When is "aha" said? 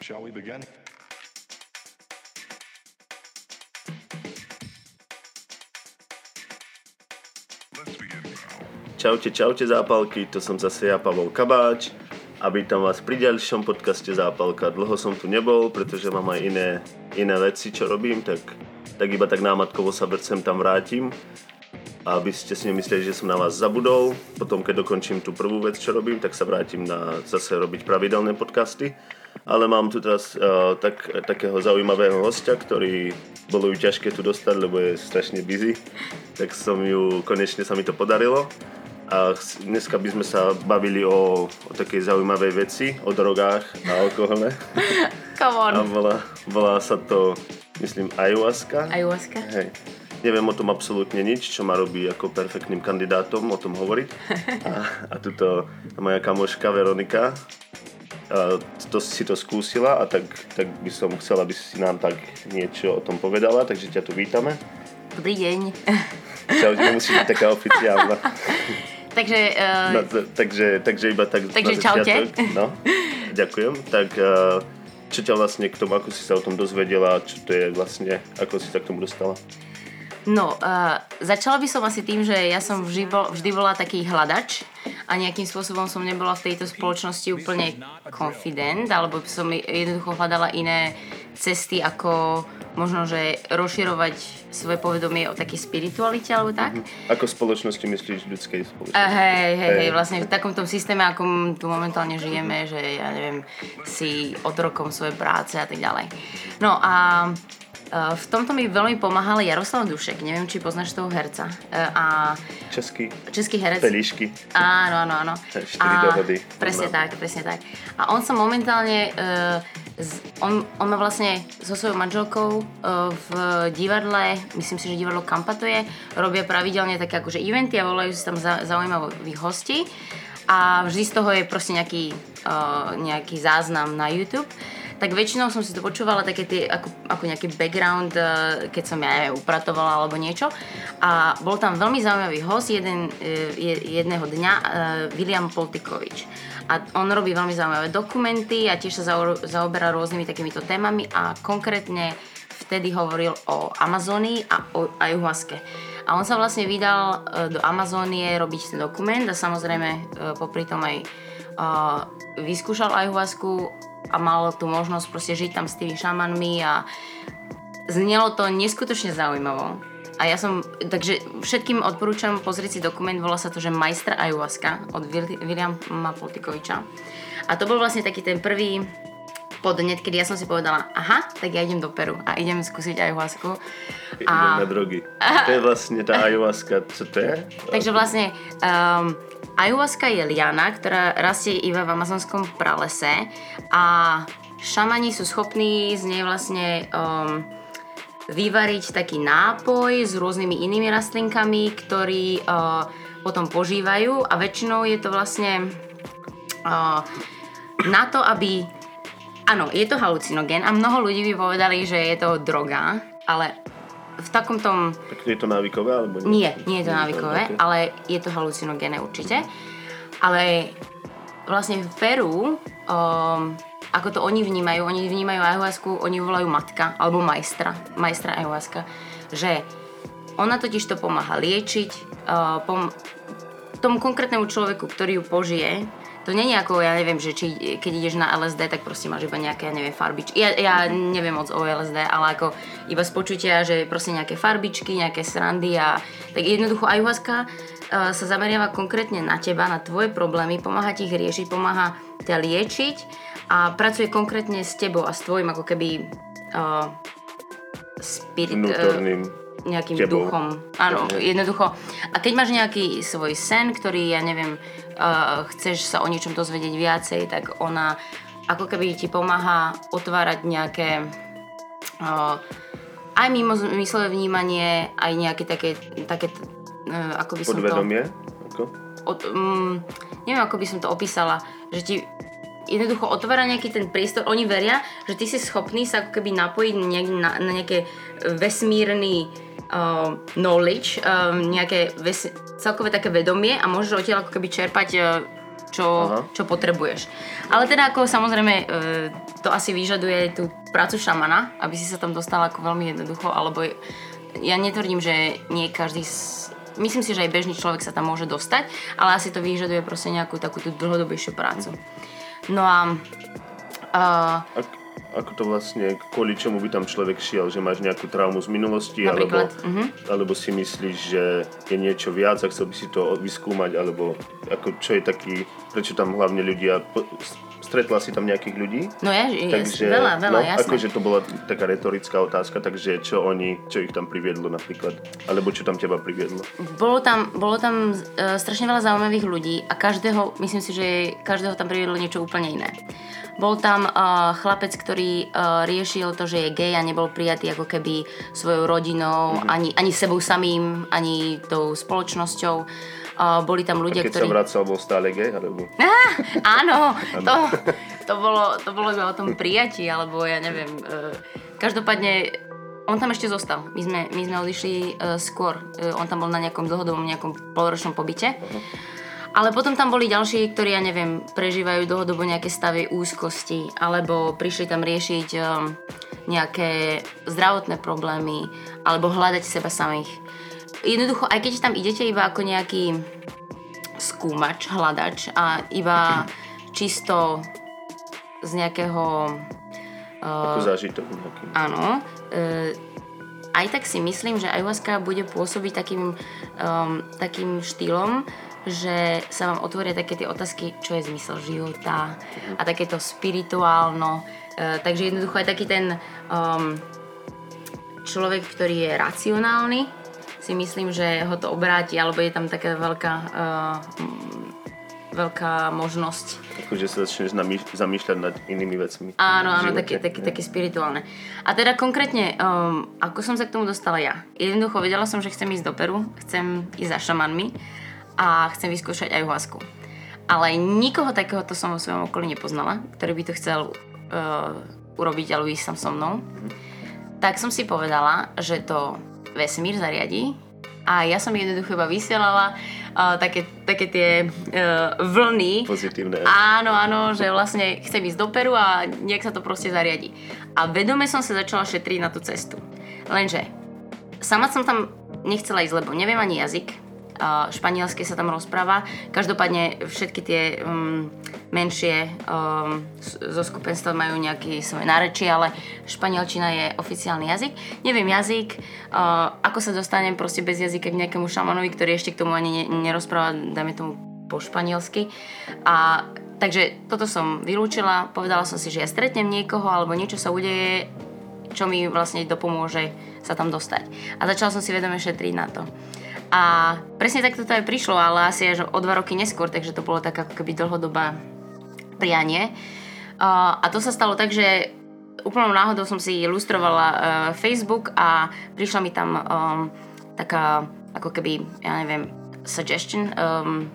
180.94-181.26, 296.08-296.18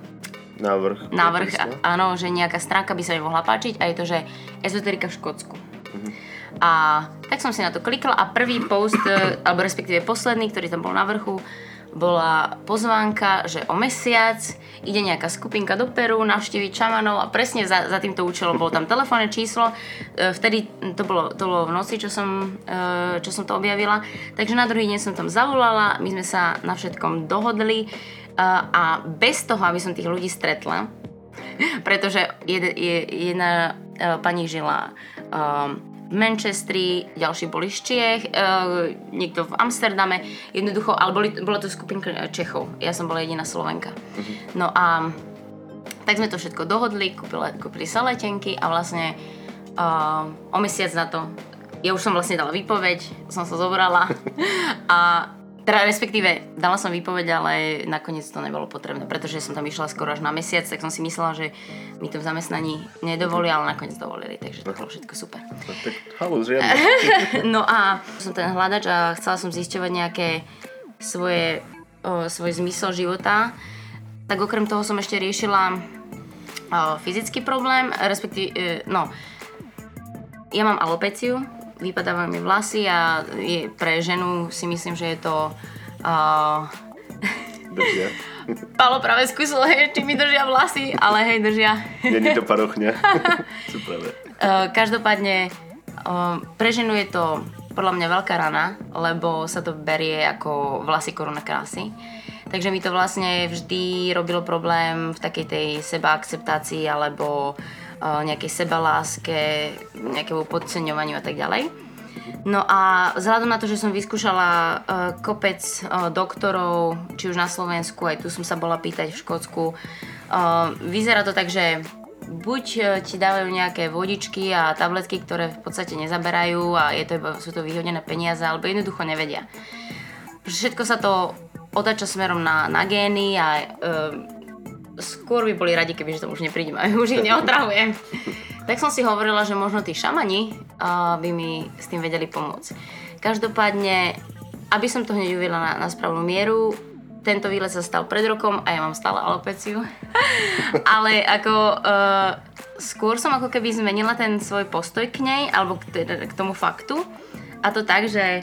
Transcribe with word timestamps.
Návrh. 0.61 1.09
návrh, 1.09 1.49
a- 1.57 1.97
áno, 1.97 2.13
že 2.13 2.29
nejaká 2.29 2.61
stránka 2.61 2.93
by 2.93 3.01
sa 3.01 3.17
mi 3.17 3.25
mohla 3.25 3.41
páčiť 3.41 3.81
a 3.81 3.89
je 3.89 3.95
to, 3.97 4.05
že 4.05 4.17
ezoterika 4.61 5.09
v 5.09 5.17
Škótsku. 5.17 5.55
A 6.61 7.03
tak 7.25 7.41
som 7.41 7.49
si 7.49 7.65
na 7.65 7.73
to 7.73 7.81
klikla 7.81 8.13
a 8.13 8.29
prvý 8.29 8.61
post, 8.61 8.99
e, 9.03 9.41
alebo 9.41 9.65
respektíve 9.65 10.05
posledný, 10.05 10.53
ktorý 10.53 10.69
tam 10.69 10.85
bol 10.85 10.93
na 10.93 11.03
vrchu, 11.07 11.41
bola 11.91 12.55
pozvánka, 12.63 13.47
že 13.51 13.67
o 13.67 13.75
mesiac 13.75 14.39
ide 14.81 15.01
nejaká 15.03 15.27
skupinka 15.27 15.75
do 15.75 15.91
Peru 15.91 16.17
navštíviť 16.23 16.71
šamanov 16.71 17.21
a 17.21 17.29
presne 17.29 17.67
za, 17.67 17.91
za 17.91 17.99
týmto 17.99 18.23
účelom 18.25 18.57
bolo 18.57 18.71
tam 18.73 18.87
telefónne 18.87 19.29
číslo. 19.29 19.69
E, 20.15 20.33
Vtedy 20.33 20.65
to 20.95 21.03
bolo, 21.03 21.29
to 21.35 21.43
bolo 21.45 21.69
v 21.69 21.75
noci, 21.75 21.99
čo 22.01 22.07
som, 22.07 22.57
e, 22.65 23.19
čo 23.19 23.29
som 23.29 23.43
to 23.45 23.59
objavila. 23.59 24.01
Takže 24.39 24.57
na 24.57 24.65
druhý 24.65 24.87
deň 24.87 24.99
som 25.03 25.13
tam 25.13 25.27
zavolala, 25.27 25.99
my 25.99 26.09
sme 26.15 26.25
sa 26.25 26.57
na 26.63 26.73
všetkom 26.73 27.27
dohodli 27.29 27.85
e, 27.85 27.87
a 28.71 29.03
bez 29.05 29.43
toho, 29.45 29.61
aby 29.61 29.77
som 29.77 29.93
tých 29.93 30.09
ľudí 30.09 30.31
stretla, 30.31 30.87
pretože 31.87 32.25
jed, 32.47 32.73
je, 32.75 32.95
jedna 33.31 33.75
uh, 33.75 34.19
pani 34.19 34.47
žila 34.47 34.91
Manchestri, 36.11 37.07
ďalší 37.15 37.47
boli 37.47 37.71
z 37.71 37.79
Čiech, 37.81 38.21
uh, 38.29 38.91
niekto 39.15 39.47
v 39.47 39.53
Amsterdame, 39.55 40.23
jednoducho, 40.51 40.91
ale 40.91 41.11
boli, 41.15 41.27
bola 41.39 41.57
to 41.57 41.71
skupinka 41.71 42.11
Čechov, 42.29 42.67
ja 42.83 42.91
som 42.91 43.07
bola 43.07 43.23
jediná 43.23 43.47
Slovenka. 43.47 43.95
No 44.53 44.67
a 44.71 45.09
tak 46.03 46.19
sme 46.19 46.27
to 46.27 46.35
všetko 46.35 46.67
dohodli, 46.67 47.15
kúpili, 47.15 47.55
kúpili 47.57 47.85
sa 47.87 48.03
letenky 48.03 48.59
a 48.59 48.67
vlastne 48.67 49.15
uh, 49.79 50.27
o 50.51 50.57
mesiac 50.59 50.91
na 50.93 51.05
to, 51.07 51.19
ja 51.81 51.97
už 51.97 52.01
som 52.01 52.13
vlastne 52.13 52.37
dala 52.37 52.53
výpoveď, 52.53 53.31
som 53.31 53.47
sa 53.47 53.57
zobrala 53.57 54.05
a 54.91 54.99
teda 55.71 55.87
respektíve 55.87 56.59
dala 56.59 56.75
som 56.75 56.91
výpoveď, 56.91 57.27
ale 57.31 57.53
nakoniec 57.87 58.27
to 58.27 58.43
nebolo 58.43 58.67
potrebné, 58.67 59.07
pretože 59.07 59.39
som 59.39 59.55
tam 59.55 59.63
išla 59.63 59.87
skoro 59.87 60.11
až 60.11 60.19
na 60.19 60.35
mesiac, 60.35 60.67
tak 60.67 60.83
som 60.83 60.91
si 60.91 60.99
myslela, 60.99 61.31
že 61.31 61.55
mi 62.03 62.11
to 62.11 62.19
v 62.19 62.27
zamestnaní 62.27 62.83
nedovolia, 62.99 63.55
ale 63.55 63.71
nakoniec 63.71 63.95
dovolili, 63.95 64.35
takže 64.35 64.67
to 64.67 64.75
bolo 64.75 64.91
všetko 64.91 65.13
super. 65.15 65.39
No, 65.39 65.55
tak 65.63 65.95
žiadne. 66.43 66.75
No 67.55 67.63
a 67.63 68.03
som 68.19 68.35
ten 68.35 68.51
hľadač 68.51 68.83
a 68.91 69.15
chcela 69.15 69.39
som 69.39 69.47
zisťovať 69.47 69.91
nejaké 69.95 70.29
svoje, 70.99 71.63
o, 72.03 72.27
svoj 72.27 72.51
zmysel 72.51 72.91
života. 72.91 73.55
Tak 74.27 74.43
okrem 74.43 74.67
toho 74.67 74.83
som 74.83 74.99
ešte 74.99 75.23
riešila 75.23 75.71
o, 75.71 75.79
fyzický 76.99 77.47
problém, 77.47 77.95
respektíve, 77.95 78.83
no, 78.91 79.07
ja 80.51 80.67
mám 80.67 80.83
alopeciu, 80.83 81.39
vypadávajú 81.81 82.29
mi 82.29 82.39
vlasy 82.39 82.85
a 82.85 83.25
je, 83.35 83.67
pre 83.73 83.99
ženu 83.99 84.53
si 84.53 84.69
myslím, 84.69 84.93
že 84.93 85.17
je 85.17 85.17
to 85.25 85.49
uh, 86.05 86.69
Dobre. 87.71 88.11
Palo 88.79 88.99
práve 88.99 89.23
skúsil, 89.31 89.63
hej, 89.63 89.95
či 89.95 90.03
mi 90.03 90.19
držia 90.19 90.43
vlasy, 90.43 90.91
ale 90.91 91.23
hej, 91.23 91.37
držia. 91.39 91.79
Není 92.03 92.35
to 92.35 92.43
parochňa. 92.51 92.91
Super. 93.73 93.97
Uh, 94.41 94.67
každopádne 94.75 95.47
uh, 96.03 96.43
pre 96.59 96.69
ženu 96.75 96.91
je 96.99 97.07
to 97.07 97.39
podľa 97.71 97.95
mňa 97.95 98.07
veľká 98.11 98.35
rana, 98.35 98.75
lebo 98.91 99.47
sa 99.47 99.63
to 99.63 99.71
berie 99.71 100.27
ako 100.27 100.83
vlasy 100.83 101.15
koruna 101.15 101.39
krásy. 101.39 101.95
Takže 102.51 102.67
mi 102.67 102.83
to 102.83 102.91
vlastne 102.91 103.47
vždy 103.47 104.11
robilo 104.11 104.43
problém 104.43 105.15
v 105.15 105.19
takej 105.23 105.45
tej 105.47 105.67
sebaakceptácii 105.79 106.83
alebo 106.83 107.55
uh, 107.55 107.80
nejakej 108.01 108.49
sebaláske, 108.49 109.71
nejakému 109.93 110.49
podceňovaniu 110.49 111.15
a 111.17 111.23
tak 111.23 111.37
ďalej. 111.37 111.69
No 112.41 112.65
a 112.65 113.13
vzhľadom 113.13 113.53
na 113.53 113.61
to, 113.61 113.69
že 113.69 113.77
som 113.77 113.93
vyskúšala 113.93 114.49
uh, 114.49 114.79
kopec 115.21 115.61
uh, 115.85 116.09
doktorov, 116.09 116.97
či 117.15 117.29
už 117.29 117.37
na 117.37 117.45
Slovensku, 117.45 118.01
aj 118.09 118.25
tu 118.25 118.33
som 118.33 118.41
sa 118.41 118.57
bola 118.57 118.81
pýtať 118.81 119.13
v 119.13 119.21
Škótsku, 119.21 119.63
uh, 119.77 120.73
vyzerá 120.81 121.21
to 121.21 121.37
tak, 121.37 121.53
že 121.53 121.85
buď 122.21 122.65
ti 123.05 123.15
dávajú 123.21 123.47
nejaké 123.49 123.93
vodičky 123.93 124.49
a 124.53 124.73
tabletky, 124.73 125.21
ktoré 125.21 125.53
v 125.53 125.59
podstate 125.61 125.93
nezaberajú 125.97 126.73
a 126.73 126.95
je 126.95 127.03
to 127.05 127.13
iba, 127.17 127.29
sú 127.37 127.53
to 127.53 127.61
vyhodené 127.61 128.01
peniaze, 128.01 128.41
alebo 128.41 128.65
jednoducho 128.65 129.05
nevedia. 129.05 129.45
Všetko 130.47 130.83
sa 130.85 130.97
to 130.97 131.37
otáča 131.75 132.07
smerom 132.07 132.41
na, 132.41 132.67
na 132.67 132.83
gény 132.87 133.35
a 133.37 133.77
skôr 134.99 135.47
by 135.47 135.53
boli 135.55 135.71
radi, 135.71 135.95
keby 135.95 136.17
že 136.17 136.25
to 136.25 136.31
už 136.31 136.43
neprídem 136.43 136.75
a 136.75 136.89
už 137.03 137.19
ich 137.19 137.23
neotravujem. 137.23 137.95
tak 138.67 138.77
som 138.81 138.91
si 138.91 139.05
hovorila, 139.05 139.47
že 139.47 139.55
možno 139.55 139.85
tí 139.85 139.95
šamani 139.95 140.55
uh, 140.81 141.15
by 141.21 141.29
mi 141.31 141.67
s 141.79 141.87
tým 141.87 142.03
vedeli 142.03 142.27
pomôcť. 142.27 142.75
Každopádne, 143.21 144.17
aby 144.73 144.87
som 144.89 145.05
to 145.05 145.13
hneď 145.13 145.37
uviedla 145.37 145.59
na, 145.59 145.71
na 145.77 145.87
správnu 145.87 146.25
mieru, 146.25 146.73
tento 147.21 147.53
výlet 147.53 147.69
sa 147.69 147.85
stal 147.85 148.09
pred 148.09 148.25
rokom 148.25 148.65
a 148.65 148.67
ja 148.73 148.81
mám 148.81 148.97
stále 148.97 149.21
alopeciu. 149.21 149.85
Ale 150.97 151.21
ako 151.21 151.53
uh, 151.77 152.31
skôr 152.81 153.21
som 153.21 153.29
ako 153.37 153.53
keby 153.53 153.69
zmenila 153.69 154.17
ten 154.17 154.41
svoj 154.41 154.65
postoj 154.65 155.05
k 155.05 155.21
nej, 155.21 155.43
alebo 155.53 155.77
k, 155.77 156.01
teda 156.01 156.25
k 156.25 156.33
tomu 156.33 156.57
faktu. 156.57 156.97
A 157.61 157.69
to 157.69 157.85
tak, 157.85 158.09
že 158.09 158.41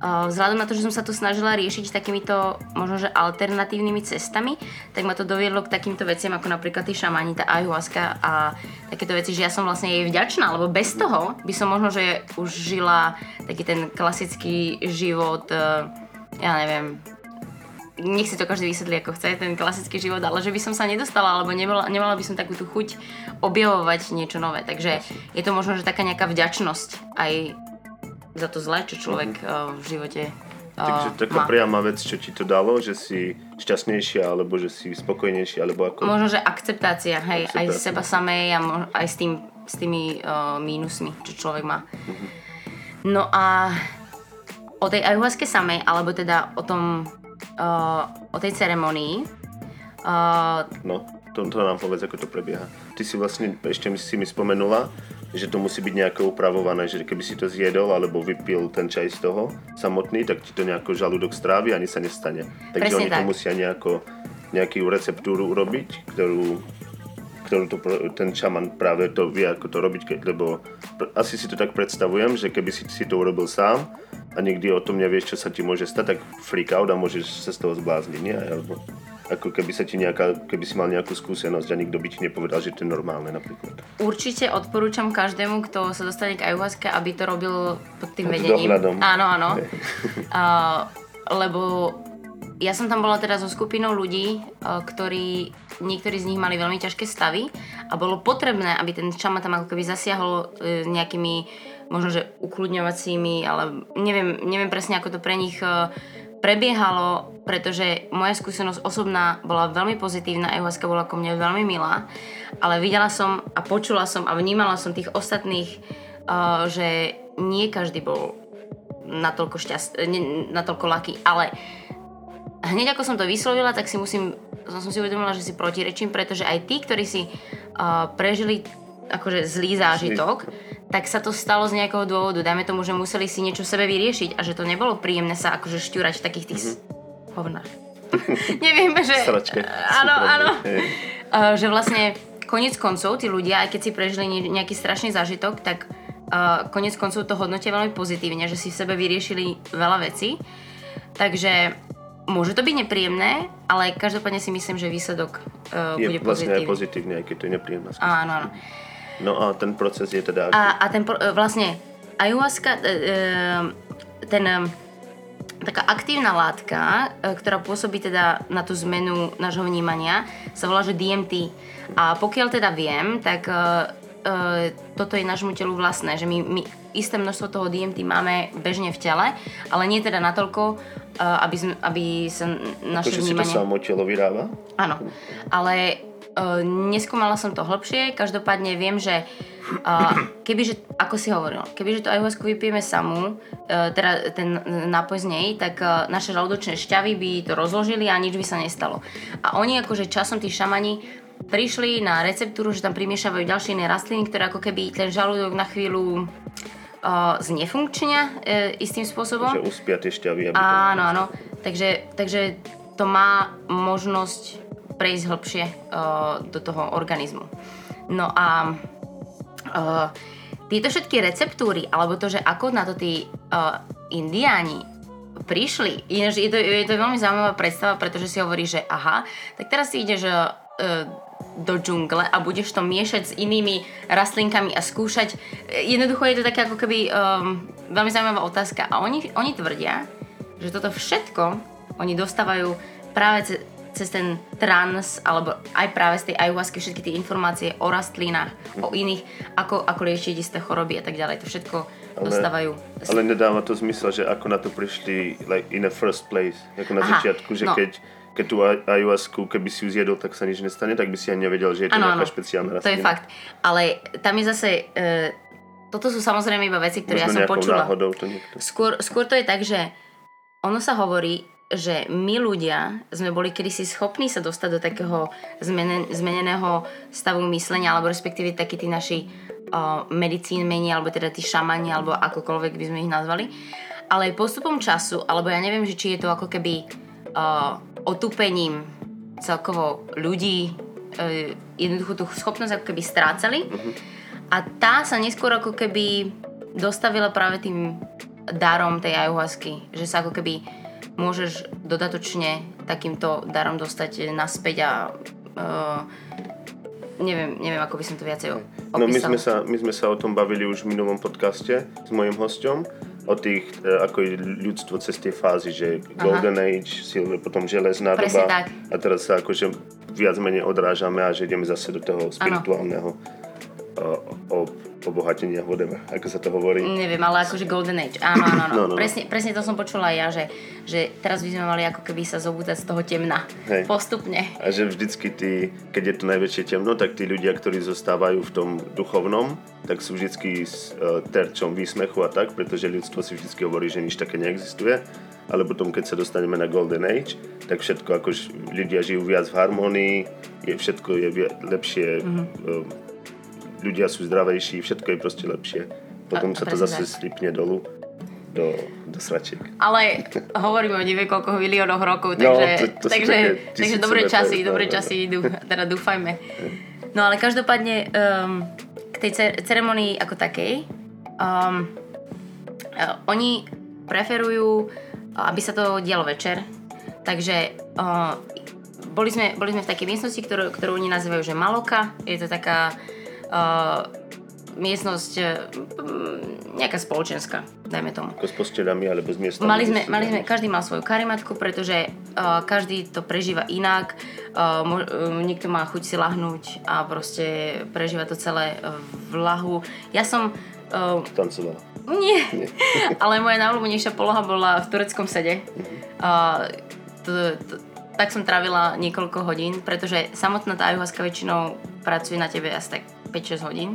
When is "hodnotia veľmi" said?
147.38-147.94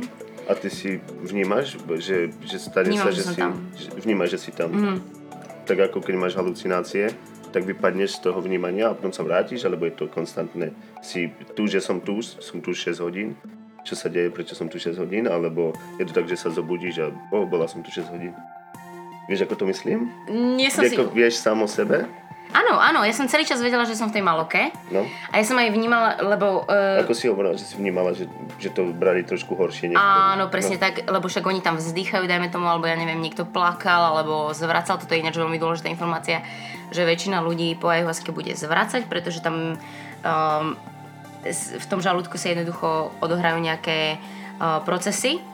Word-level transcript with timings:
A 0.46 0.54
ty 0.54 0.70
si 0.70 1.02
vnímaš, 1.22 1.76
že, 1.98 2.30
že 2.46 2.56
stane 2.62 2.90
Vnímam, 2.90 3.10
sa, 3.10 3.10
že 3.10 3.22
že, 3.22 3.28
si, 3.28 3.36
tam. 3.36 3.52
vnímaš, 3.98 4.28
že 4.30 4.38
si 4.38 4.50
tam. 4.54 4.70
Mhm. 4.72 4.96
Tak 5.66 5.90
ako 5.90 5.98
keď 5.98 6.14
máš 6.14 6.34
halucinácie, 6.38 7.10
tak 7.50 7.66
vypadneš 7.66 8.20
z 8.20 8.30
toho 8.30 8.38
vnímania 8.38 8.92
a 8.92 8.94
potom 8.94 9.10
sa 9.10 9.24
vrátiš, 9.26 9.64
alebo 9.66 9.88
je 9.88 9.94
to 9.96 10.06
konstantné. 10.06 10.70
Si 11.02 11.32
tu, 11.56 11.66
že 11.66 11.82
som 11.82 11.98
tu, 11.98 12.22
som 12.22 12.60
tu 12.62 12.76
6 12.76 13.00
hodín, 13.02 13.34
čo 13.86 13.94
sa 13.94 14.10
deje, 14.10 14.30
prečo 14.30 14.52
som 14.58 14.66
tu 14.66 14.78
6 14.78 14.98
hodín, 14.98 15.24
alebo 15.30 15.72
je 15.96 16.04
to 16.06 16.12
tak, 16.12 16.26
že 16.26 16.36
sa 16.38 16.50
zobudíš 16.50 17.06
a 17.06 17.06
oh, 17.32 17.46
bola 17.46 17.70
som 17.70 17.80
tu 17.80 17.90
6 17.90 18.12
hodín. 18.12 18.34
Vieš, 19.26 19.46
ako 19.46 19.54
to 19.58 19.64
myslím? 19.72 20.10
Nie 20.54 20.70
som 20.70 20.86
si... 20.86 20.94
Ako 20.94 21.10
vieš 21.10 21.42
sám 21.42 21.58
o 21.62 21.68
sebe? 21.70 22.06
Áno, 22.56 22.80
áno, 22.80 23.04
ja 23.04 23.12
som 23.12 23.28
celý 23.28 23.44
čas 23.44 23.60
vedela, 23.60 23.84
že 23.84 23.92
som 23.92 24.08
v 24.08 24.16
tej 24.16 24.24
maloke. 24.24 24.72
No. 24.88 25.04
A 25.28 25.34
ja 25.36 25.44
som 25.44 25.60
aj 25.60 25.68
vnímala, 25.76 26.16
lebo... 26.24 26.64
Uh, 26.64 27.04
Ako 27.04 27.12
si 27.12 27.28
hovorila, 27.28 27.52
že 27.52 27.68
si 27.68 27.76
vnímala, 27.76 28.16
že, 28.16 28.24
že 28.56 28.72
to 28.72 28.96
brali 28.96 29.20
trošku 29.28 29.52
horšie. 29.52 29.92
Než 29.92 30.00
Áno, 30.00 30.48
presne 30.48 30.80
no. 30.80 30.82
tak, 30.88 31.04
lebo 31.04 31.28
však 31.28 31.44
oni 31.44 31.60
tam 31.60 31.76
vzdýchajú, 31.76 32.24
dajme 32.24 32.48
tomu, 32.48 32.64
alebo 32.64 32.88
ja 32.88 32.96
neviem, 32.96 33.20
niekto 33.20 33.44
plakal, 33.44 34.16
alebo 34.16 34.56
zvracal, 34.56 34.96
toto 34.96 35.12
je 35.12 35.20
ináč 35.20 35.36
veľmi 35.36 35.60
dôležitá 35.60 35.92
informácia, 35.92 36.40
že 36.88 37.04
väčšina 37.04 37.44
ľudí 37.44 37.76
po 37.76 37.92
ayahuasке 37.92 38.32
bude 38.32 38.56
zvracať, 38.56 39.04
pretože 39.04 39.44
tam 39.44 39.76
um, 39.76 40.66
v 41.52 41.86
tom 41.92 42.00
žalúdku 42.00 42.40
sa 42.40 42.56
jednoducho 42.56 43.12
odohrajú 43.20 43.60
nejaké 43.60 44.16
uh, 44.16 44.80
procesy, 44.80 45.44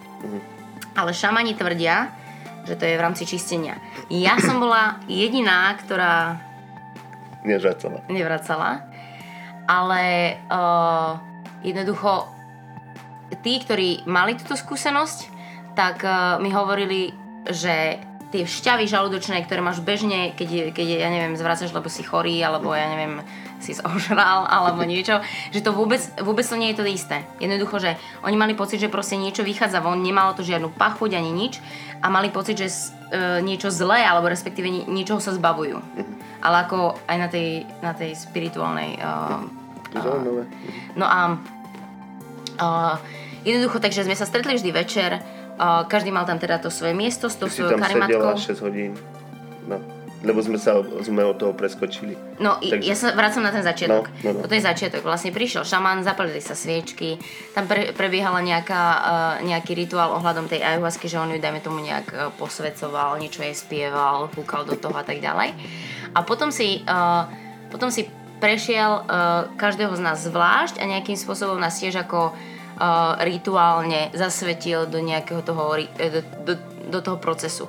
ale 0.94 1.10
šamani 1.10 1.58
tvrdia, 1.58 2.14
že 2.62 2.78
to 2.78 2.86
je 2.86 2.94
v 2.94 3.02
rámci 3.02 3.26
čistenia. 3.26 3.82
Ja 4.06 4.38
som 4.38 4.62
bola 4.62 5.02
jediná, 5.10 5.74
ktorá 5.82 6.38
Nežracala. 7.42 8.06
nevracala. 8.06 8.86
Ale 9.66 10.02
uh, 10.50 11.18
jednoducho 11.62 12.26
tí, 13.42 13.62
ktorí 13.62 14.06
mali 14.06 14.38
túto 14.38 14.58
skúsenosť, 14.58 15.18
tak 15.78 16.02
uh, 16.02 16.38
mi 16.42 16.50
hovorili, 16.50 17.14
že 17.46 17.98
tie 18.32 18.48
šťavy 18.48 18.88
žalúdočné, 18.88 19.44
ktoré 19.44 19.60
máš 19.60 19.84
bežne, 19.84 20.32
keď, 20.32 20.72
keď 20.72 20.86
ja 21.04 21.08
neviem, 21.12 21.36
zvracaš, 21.36 21.70
lebo 21.70 21.92
si 21.92 22.00
chorý, 22.00 22.40
alebo 22.40 22.72
ja 22.72 22.88
neviem, 22.88 23.20
si 23.62 23.78
zožral, 23.78 24.44
alebo 24.54 24.82
niečo, 24.82 25.22
že 25.54 25.62
to 25.62 25.70
vôbec, 25.72 26.02
vôbec 26.20 26.44
to 26.44 26.58
nie 26.58 26.74
je 26.74 26.82
to 26.82 26.84
isté. 26.86 27.22
Jednoducho, 27.38 27.78
že 27.78 27.96
oni 28.26 28.36
mali 28.36 28.52
pocit, 28.58 28.82
že 28.82 28.92
proste 28.92 29.14
niečo 29.14 29.46
vychádza 29.46 29.80
von, 29.80 30.02
nemalo 30.02 30.34
to 30.34 30.42
žiadnu 30.42 30.74
pachuť 30.74 31.14
ani 31.14 31.30
nič 31.30 31.62
a 32.02 32.10
mali 32.10 32.34
pocit, 32.34 32.58
že 32.58 32.68
e, 32.68 32.76
niečo 33.40 33.70
zlé, 33.70 34.02
alebo 34.02 34.26
respektíve 34.26 34.66
nie, 34.66 34.84
niečoho 34.90 35.22
sa 35.22 35.30
zbavujú. 35.30 35.78
Ale 36.42 36.66
ako 36.66 36.98
aj 37.06 37.16
na 37.16 37.28
tej, 37.30 37.62
na 37.78 37.94
tej 37.94 38.18
spirituálnej 38.18 38.98
uh, 38.98 39.46
Zaujímavé. 40.00 40.48
No 40.96 41.04
a 41.04 41.36
uh, 42.56 42.96
jednoducho, 43.44 43.76
takže 43.76 44.08
sme 44.08 44.16
sa 44.16 44.24
stretli 44.24 44.56
vždy 44.56 44.70
večer, 44.72 45.20
uh, 45.20 45.84
každý 45.84 46.08
mal 46.08 46.24
tam 46.24 46.40
teda 46.40 46.56
to 46.64 46.72
svoje 46.72 46.96
miesto 46.96 47.28
s 47.28 47.36
tou 47.36 47.52
svojou 47.52 47.76
karimatkou. 47.76 48.40
sedela 48.40 48.56
6 48.56 48.64
hodín. 48.64 48.92
No. 49.68 49.76
Lebo 50.22 50.38
sme 50.38 50.58
sa 50.58 50.78
sme 51.02 51.26
od 51.26 51.36
toho 51.36 51.50
preskočili. 51.50 52.14
No, 52.38 52.58
Takže- 52.62 52.86
ja 52.86 52.94
sa 52.94 53.10
vracam 53.12 53.42
na 53.42 53.50
ten 53.50 53.66
začiatok. 53.66 54.06
No, 54.22 54.30
no, 54.30 54.30
no. 54.38 54.40
Toto 54.46 54.54
je 54.54 54.62
začiatok. 54.62 55.02
Vlastne 55.02 55.34
prišiel 55.34 55.66
šaman, 55.66 56.06
zapalili 56.06 56.38
sa 56.38 56.54
sviečky, 56.54 57.18
tam 57.52 57.66
pre, 57.66 57.90
prebiehala 57.90 58.38
nejaká, 58.38 58.82
uh, 58.82 59.34
nejaký 59.42 59.74
rituál 59.74 60.14
ohľadom 60.14 60.46
tej 60.46 60.62
ayahuasky, 60.62 61.10
že 61.10 61.18
on 61.18 61.34
ju, 61.34 61.42
dajme 61.42 61.58
tomu, 61.58 61.82
nejak 61.82 62.06
uh, 62.14 62.30
posvecoval, 62.38 63.18
niečo 63.18 63.42
jej 63.42 63.54
spieval, 63.54 64.30
púkal 64.30 64.62
do 64.62 64.78
toho 64.78 64.94
a 64.94 65.04
tak 65.04 65.18
ďalej. 65.18 65.58
A 66.14 66.18
potom 66.22 66.54
si, 66.54 66.86
uh, 66.86 67.26
potom 67.74 67.90
si 67.90 68.06
prešiel 68.38 69.06
uh, 69.06 69.50
každého 69.58 69.94
z 69.98 70.02
nás 70.02 70.18
zvlášť 70.22 70.78
a 70.78 70.84
nejakým 70.86 71.14
spôsobom 71.14 71.58
nás 71.58 71.78
tiež 71.78 71.98
ako 72.02 72.34
uh, 72.34 73.18
rituálne 73.22 74.10
zasvetil 74.14 74.86
do 74.86 74.98
nejakého 74.98 75.42
toho, 75.46 75.78
do, 75.78 76.20
do, 76.46 76.54
do 76.90 76.98
toho 77.02 77.18
procesu. 77.22 77.66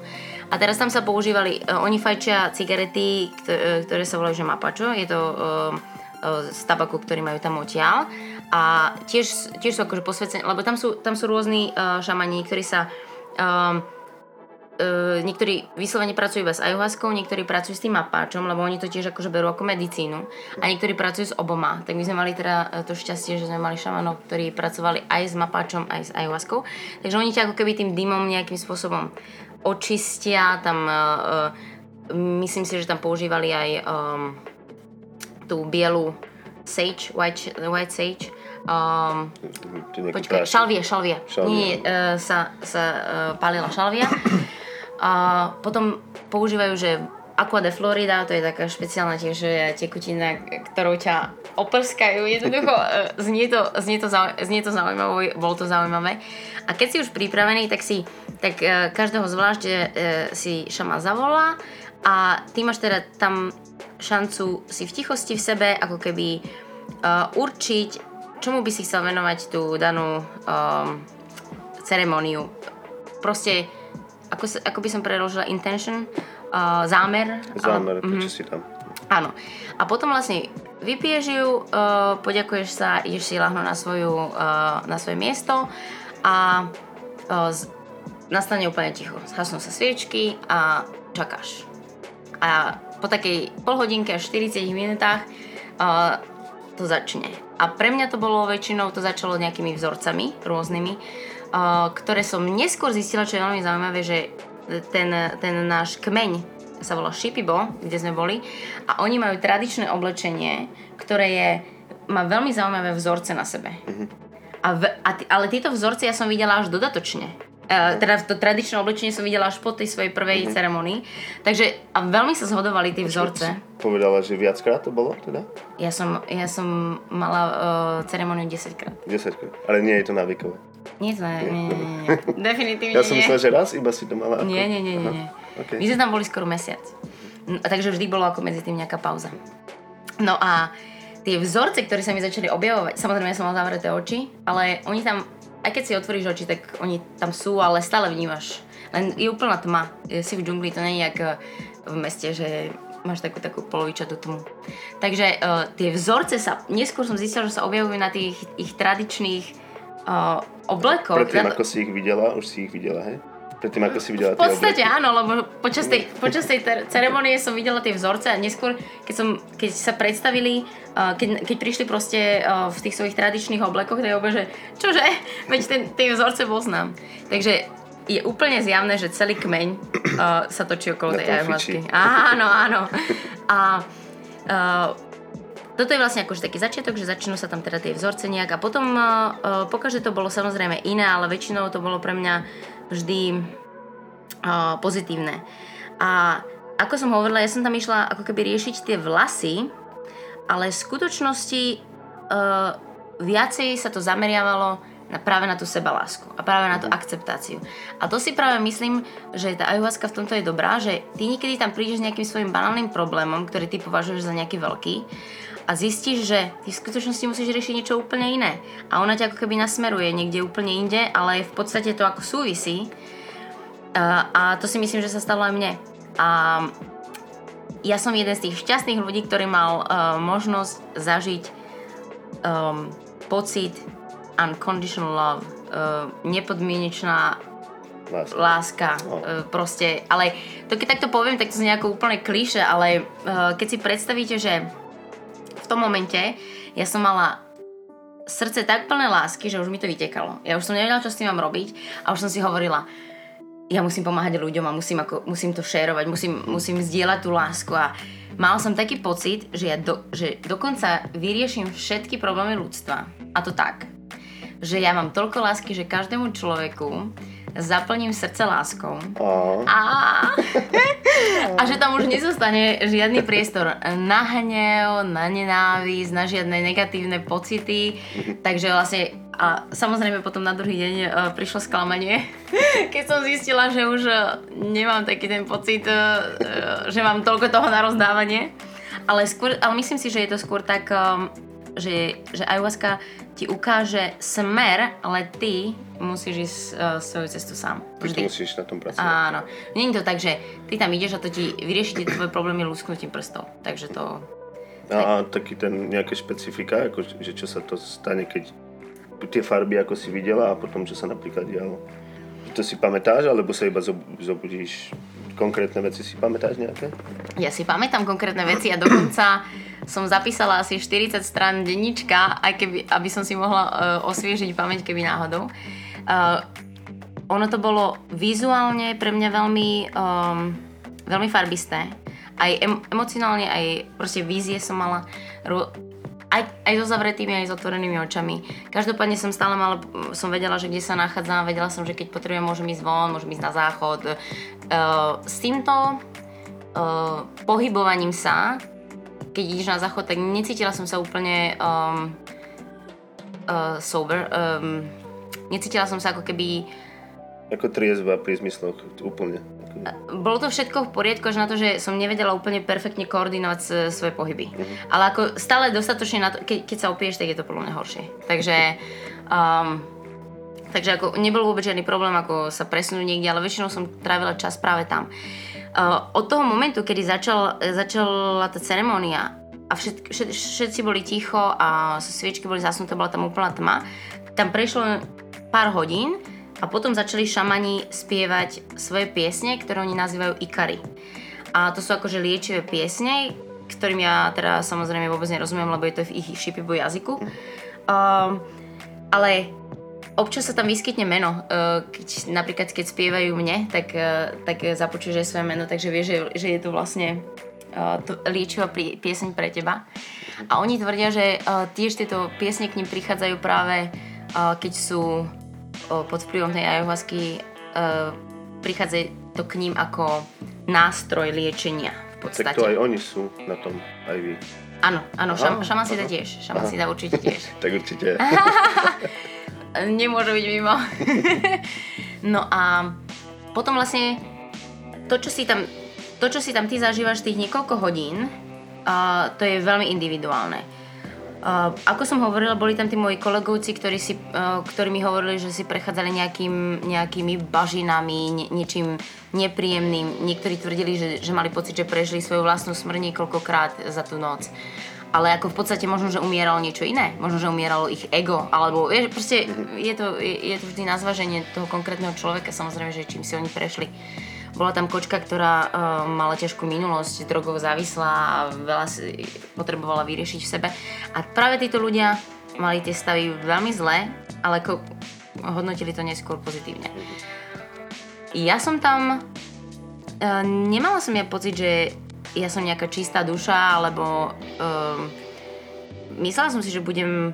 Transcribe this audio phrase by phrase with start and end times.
[0.54, 4.94] A teraz tam sa používali, uh, oni fajčia cigarety, eh, ktoré sa volajú, že mapačo,
[4.94, 5.74] je to uh,
[6.54, 8.06] z tabaku, ktorý majú tam odtiaľ.
[8.54, 12.86] A tiež, tiež sú akože posvedcené, lebo tam sú, tam sú rôzni šamani, ktorí sa
[13.36, 13.82] um,
[14.78, 18.88] uh, niektorí vyslovene pracujú iba s ayahuaskou, niektorí pracujú s tým mapáčom, lebo oni to
[18.88, 20.20] tiež akože berú ako medicínu
[20.62, 21.82] a niektorí pracujú s oboma.
[21.84, 25.36] Tak my sme mali teda to šťastie, že sme mali šamanov, ktorí pracovali aj s
[25.36, 26.64] mapáčom, aj s ayahuaskou.
[27.04, 29.12] Takže oni ťa ako keby tým dymom nejakým spôsobom
[29.64, 34.36] očistia, tam uh, uh, myslím si, že tam používali aj um,
[35.48, 36.12] tú bielu
[36.64, 38.32] sage, white, white sage,
[38.68, 39.32] um,
[39.92, 41.16] Počkaj, šalvie, šalvie.
[41.28, 41.84] Šalvie, Nie, no.
[41.84, 44.08] uh, sa, sa uh, palila šalvia.
[45.04, 45.12] A
[45.60, 46.00] potom
[46.32, 50.38] používajú, že Aqua de Florida, to je taká špeciálna tiež tekutina,
[50.70, 52.30] ktorou ťa oprskajú.
[52.30, 56.22] Jednoducho, eh, znie to, znie to, zau, znie to zaujímavé, bolo to zaujímavé.
[56.70, 58.06] A keď si už pripravený, tak si
[58.38, 59.78] tak eh, každého zvlášť eh,
[60.34, 61.58] si šama zavolá
[62.04, 63.50] a ty máš teda tam
[64.04, 67.90] šancu si v tichosti v sebe ako keby uh, určiť,
[68.44, 71.00] čomu by si chcel venovať tú danú um,
[71.88, 72.52] ceremóniu.
[73.24, 73.72] Proste,
[74.28, 76.04] ako, ako by som preložila intention,
[76.54, 77.42] uh, zámer.
[77.58, 78.62] Zámer, ale- prečo si tam.
[79.10, 79.34] Áno.
[79.78, 80.48] A potom vlastne
[80.86, 85.68] vypiješ ju, uh, poďakuješ sa, ideš si lahnuť na, svoju, uh, na svoje miesto
[86.22, 86.68] a
[87.28, 87.68] uh, z,
[88.30, 89.18] nastane úplne ticho.
[89.28, 90.88] Zhasnú sa sviečky a
[91.18, 91.66] čakáš.
[92.44, 95.26] A po takej polhodinke až 40 minútach
[95.80, 96.20] uh,
[96.80, 97.30] to začne.
[97.60, 102.90] A pre mňa to bolo väčšinou, to začalo nejakými vzorcami rôznymi, uh, ktoré som neskôr
[102.96, 104.18] zistila, čo je veľmi zaujímavé, že
[104.92, 108.44] ten, ten náš kmeň sa volá Shipibo, kde sme boli
[108.86, 110.68] a oni majú tradičné oblečenie,
[111.00, 111.50] ktoré je,
[112.12, 113.72] má veľmi zaujímavé vzorce na sebe.
[114.64, 117.28] A v, a t- ale tieto vzorce ja som videla až dodatočne.
[117.64, 121.04] Uh, teda to tradičné oblečenie som videla až po tej svojej prvej ceremonii.
[121.48, 123.80] Takže a veľmi sa zhodovali tie vzorce.
[123.80, 125.48] Povedala, že viackrát to bolo teda?
[125.80, 127.56] Ja som, ja som mala uh,
[128.12, 128.96] ceremoniu 10 krát.
[129.08, 129.54] 10 krát.
[129.72, 130.60] Ale nie je to návykové.
[131.00, 132.04] Nie, to nie, nie, nie.
[132.48, 133.24] Definitívne Ja som nie.
[133.24, 134.48] myslel, že raz iba si to mala ako...
[134.48, 135.12] Nie, nie, nie, nie.
[135.12, 135.28] nie.
[135.60, 135.78] Okay.
[135.80, 136.82] My sme tam boli skoro mesiac.
[137.44, 139.30] No, takže vždy bolo ako medzi tým nejaká pauza.
[140.20, 140.72] No a
[141.28, 145.04] tie vzorce, ktoré sa mi začali objavovať, samozrejme ja som mala zavreté oči, ale oni
[145.04, 145.24] tam,
[145.64, 148.64] aj keď si otvoríš oči, tak oni tam sú, ale stále vnímaš.
[148.94, 149.90] Len je úplná tma.
[150.06, 151.36] Si v džungli, to nie je jak eh,
[151.90, 152.70] v meste, že
[153.04, 154.40] máš takú, takú polovičatú tmu.
[155.04, 159.63] Takže uh, tie vzorce sa, neskôr som zistila, že sa objavujú na tých ich tradičných
[160.08, 161.18] uh, oblekoch.
[161.18, 163.18] Predtým, Na- ako si ich videla, už si ich videla, hej?
[163.64, 167.56] Predtým, ako si videla v podstate áno, lebo počas tej, počas tej ter- ceremonie som
[167.56, 168.76] videla tie vzorce a neskôr,
[169.08, 170.68] keď, som, keď sa predstavili,
[171.00, 174.44] uh, keď, keď prišli proste uh, v tých svojich tradičných oblekoch, tak je že
[174.84, 175.06] čože,
[175.52, 176.92] veď ten, tie vzorce poznám.
[177.32, 179.68] Takže je úplne zjavné, že celý kmeň
[180.20, 181.76] uh, sa točí okolo Na tej fičí.
[181.96, 182.92] Áno, áno.
[183.48, 185.13] A uh,
[185.74, 188.62] toto je vlastne akože taký začiatok, že začnú sa tam teda tie vzorce nejak a
[188.62, 192.46] potom uh, uh, pokaždé to bolo samozrejme iné, ale väčšinou to bolo pre mňa
[192.94, 193.42] vždy
[194.46, 195.42] uh, pozitívne.
[195.98, 196.42] A
[196.78, 199.70] ako som hovorila, ja som tam išla ako keby riešiť tie vlasy,
[200.46, 202.78] ale v skutočnosti uh,
[203.18, 204.78] viacej sa to zameriavalo
[205.10, 207.62] na, práve na tú sebalásku a práve na tú akceptáciu.
[208.02, 211.58] A to si práve myslím, že tá ayahuasca v tomto je dobrá, že ty niekedy
[211.58, 214.96] tam prídeš s nejakým svojim banálnym problémom, ktorý ty považuješ za nejaký veľký
[215.64, 218.52] a zistíš, že ty v skutočnosti musíš riešiť niečo úplne iné.
[218.92, 222.92] A ona ťa ako keby nasmeruje niekde úplne inde, ale v podstate to ako súvisí.
[223.96, 225.72] A, a to si myslím, že sa stalo aj mne.
[226.20, 226.28] A
[227.84, 231.44] ja som jeden z tých šťastných ľudí, ktorý mal uh, možnosť zažiť
[232.44, 232.92] um,
[233.28, 233.76] pocit
[234.40, 237.40] unconditional love, uh, nepodmienečná
[238.12, 238.36] Láska.
[238.36, 239.16] láska, No.
[239.24, 240.36] uh, proste, ale
[240.68, 244.36] to keď takto poviem, tak to znie ako úplne klíše, ale uh, keď si predstavíte,
[244.38, 244.83] že
[245.64, 246.20] v tom momente
[246.76, 247.40] ja som mala
[248.28, 250.40] srdce tak plné lásky, že už mi to vytekalo.
[250.48, 251.76] Ja už som nevedela, čo s tým mám robiť
[252.08, 252.88] a už som si hovorila,
[253.72, 257.74] ja musím pomáhať ľuďom a musím, ako, musím to šérovať, musím, musím zdieľať tú lásku
[257.74, 257.96] a
[258.36, 263.08] mal som taký pocit, že ja do, že dokonca vyrieším všetky problémy ľudstva.
[263.34, 263.88] A to tak,
[264.64, 267.12] že ja mám toľko lásky, že každému človeku
[267.56, 269.00] zaplním srdce láskou
[269.68, 269.82] A, a
[271.58, 278.02] A že tam už nezostane žiadny priestor na hnev, na nenávisť, na žiadne negatívne pocity.
[278.42, 279.02] Takže vlastne
[279.34, 282.22] a samozrejme potom na druhý deň uh, prišlo sklamanie,
[282.94, 287.68] keď som zistila, že už uh, nemám taký ten pocit, uh, že mám toľko toho
[287.70, 288.54] na rozdávanie.
[289.10, 290.88] Ale, skôr, ale myslím si, že je to skôr tak,
[291.74, 293.02] že, že ayahuasca
[293.34, 297.82] ti ukáže smer, ale ty musíš ísť uh, svoju cestu sám.
[297.98, 299.02] Ty to musíš na tom pracovať.
[299.02, 299.40] Áno.
[299.74, 300.38] Není to tak, že
[300.70, 303.50] ty tam ideš a to ti vyrieši tie tvoje problémy lusknutím prstov.
[303.66, 304.22] Takže to...
[304.94, 308.52] A, a taký ten nejaké špecifika, ako, že čo sa to stane, keď
[309.32, 311.80] tie farby, ako si videla a potom, čo sa napríklad dialo.
[312.54, 314.92] To si pamätáš, alebo sa iba zob- zobudíš?
[315.34, 316.94] Konkrétne veci si pamätáš nejaké?
[317.42, 319.42] Ja si pamätám konkrétne veci a dokonca
[319.84, 324.88] som zapísala asi 40 strán denníčka, aj keby, aby som si mohla uh, osviežiť pamäť,
[324.88, 325.52] keby náhodou.
[326.08, 326.40] Uh,
[327.28, 330.54] ono to bolo vizuálne pre mňa veľmi, um,
[331.08, 331.88] veľmi farbisté.
[332.38, 333.66] Aj em- emocionálne, aj
[333.96, 335.08] proste vízie som mala.
[336.34, 338.42] Aj, aj so zavretými, aj s otvorenými očami.
[338.74, 339.78] Každopádne som stále mala,
[340.18, 343.30] som vedela, že kde sa nachádzam, vedela som, že keď potrebujem, môžem ísť von, môžem
[343.38, 344.02] ísť na záchod.
[344.10, 348.58] Uh, s týmto uh, pohybovaním sa,
[349.34, 352.18] keď ideš na záchod, tak necítila som sa úplne um,
[353.46, 354.26] uh, sober.
[354.34, 354.90] Um,
[355.54, 356.66] necítila som sa ako keby
[357.54, 359.38] Ako triezva pri zmysloch, úplne.
[360.14, 363.92] Bolo to všetko v poriadku, až na to, že som nevedela úplne perfektne koordinovať s-
[363.98, 364.54] svoje pohyby.
[364.94, 367.74] Ale ako stále dostatočne na to, ke, keď sa opiješ, tak je to podľa mňa
[367.74, 368.04] horšie.
[368.30, 368.58] Takže,
[369.28, 369.82] um,
[370.72, 374.62] takže ako nebol vôbec žiadny problém ako sa presunúť niekde, ale väčšinou som trávila čas
[374.62, 375.10] práve tam.
[375.74, 381.40] Uh, od toho momentu, kedy začal, začala tá ceremónia a všet, všet, všetci boli ticho
[381.40, 383.82] a sviečky boli zasnuté, bola tam úplná tma,
[384.38, 385.02] tam prešlo
[385.50, 386.22] pár hodín
[386.62, 390.78] a potom začali šamani spievať svoje piesne, ktoré oni nazývajú ikary.
[391.54, 393.34] A to sú akože liečivé piesne,
[393.70, 397.22] ktorým ja teda samozrejme vôbec nerozumiem, lebo je to v ich šipibu jazyku.
[397.86, 398.42] Um,
[399.14, 399.54] ale
[400.18, 401.46] občas sa tam vyskytne meno.
[401.46, 406.08] Uh, keď, napríklad keď spievajú mne, tak, uh, tak započuješ aj svoje meno, takže vieš,
[406.10, 407.22] že, že je to vlastne
[407.78, 409.86] uh, to liečivá pieseň pre teba.
[410.50, 413.94] A oni tvrdia, že uh, tiež tieto piesne k nim prichádzajú práve
[414.34, 415.30] keď sú
[415.90, 417.42] pod vplyvom tej ayahuasky,
[417.76, 418.14] uh,
[418.64, 420.24] prichádza to k ním ako
[420.70, 422.58] nástroj liečenia v Tak podstate.
[422.58, 423.76] to aj oni sú na tom,
[424.08, 424.34] aj vy.
[424.84, 426.44] Áno, áno, šam, šaman si dá tiež.
[426.44, 427.40] Šaman si dá určite tiež.
[427.64, 428.20] Tak určite.
[430.04, 430.76] Nemôže byť mimo.
[432.34, 432.94] no a
[433.56, 434.20] potom vlastne
[435.08, 435.66] to, čo si tam,
[436.20, 440.62] to, čo si tam ty zažívaš tých niekoľko hodín, uh, to je veľmi individuálne.
[441.44, 445.36] Uh, ako som hovorila, boli tam tí moji kolegovci, ktorí, si, uh, ktorí mi hovorili,
[445.36, 448.96] že si prechádzali nejakým, nejakými bažinami, nie, niečím
[449.36, 450.24] nepríjemným.
[450.24, 454.48] Niektorí tvrdili, že, že mali pocit, že prežili svoju vlastnú smrť niekoľkokrát za tú noc.
[455.12, 457.12] Ale ako v podstate možno, že umieralo niečo iné.
[457.20, 458.48] Možno, že umieralo ich ego.
[458.48, 459.44] Alebo vieš, proste
[459.76, 463.36] je to, je, je to vždy na zvaženie toho konkrétneho človeka, samozrejme, že čím si
[463.36, 463.92] oni prešli.
[464.54, 465.70] Bola tam kočka, ktorá uh,
[466.06, 469.26] mala ťažkú minulosť, drogov závislá a veľa si
[469.58, 470.68] potrebovala vyriešiť v sebe.
[471.14, 472.22] A práve títo ľudia
[472.62, 474.14] mali tie stavy veľmi zlé,
[474.46, 474.78] ale ako
[475.42, 476.86] hodnotili to neskôr pozitívne.
[478.38, 479.26] Ja som tam...
[480.22, 481.98] Uh, nemala som ja pocit, že
[482.38, 485.10] ja som nejaká čistá duša, alebo um,
[486.22, 487.34] myslela som si, že budem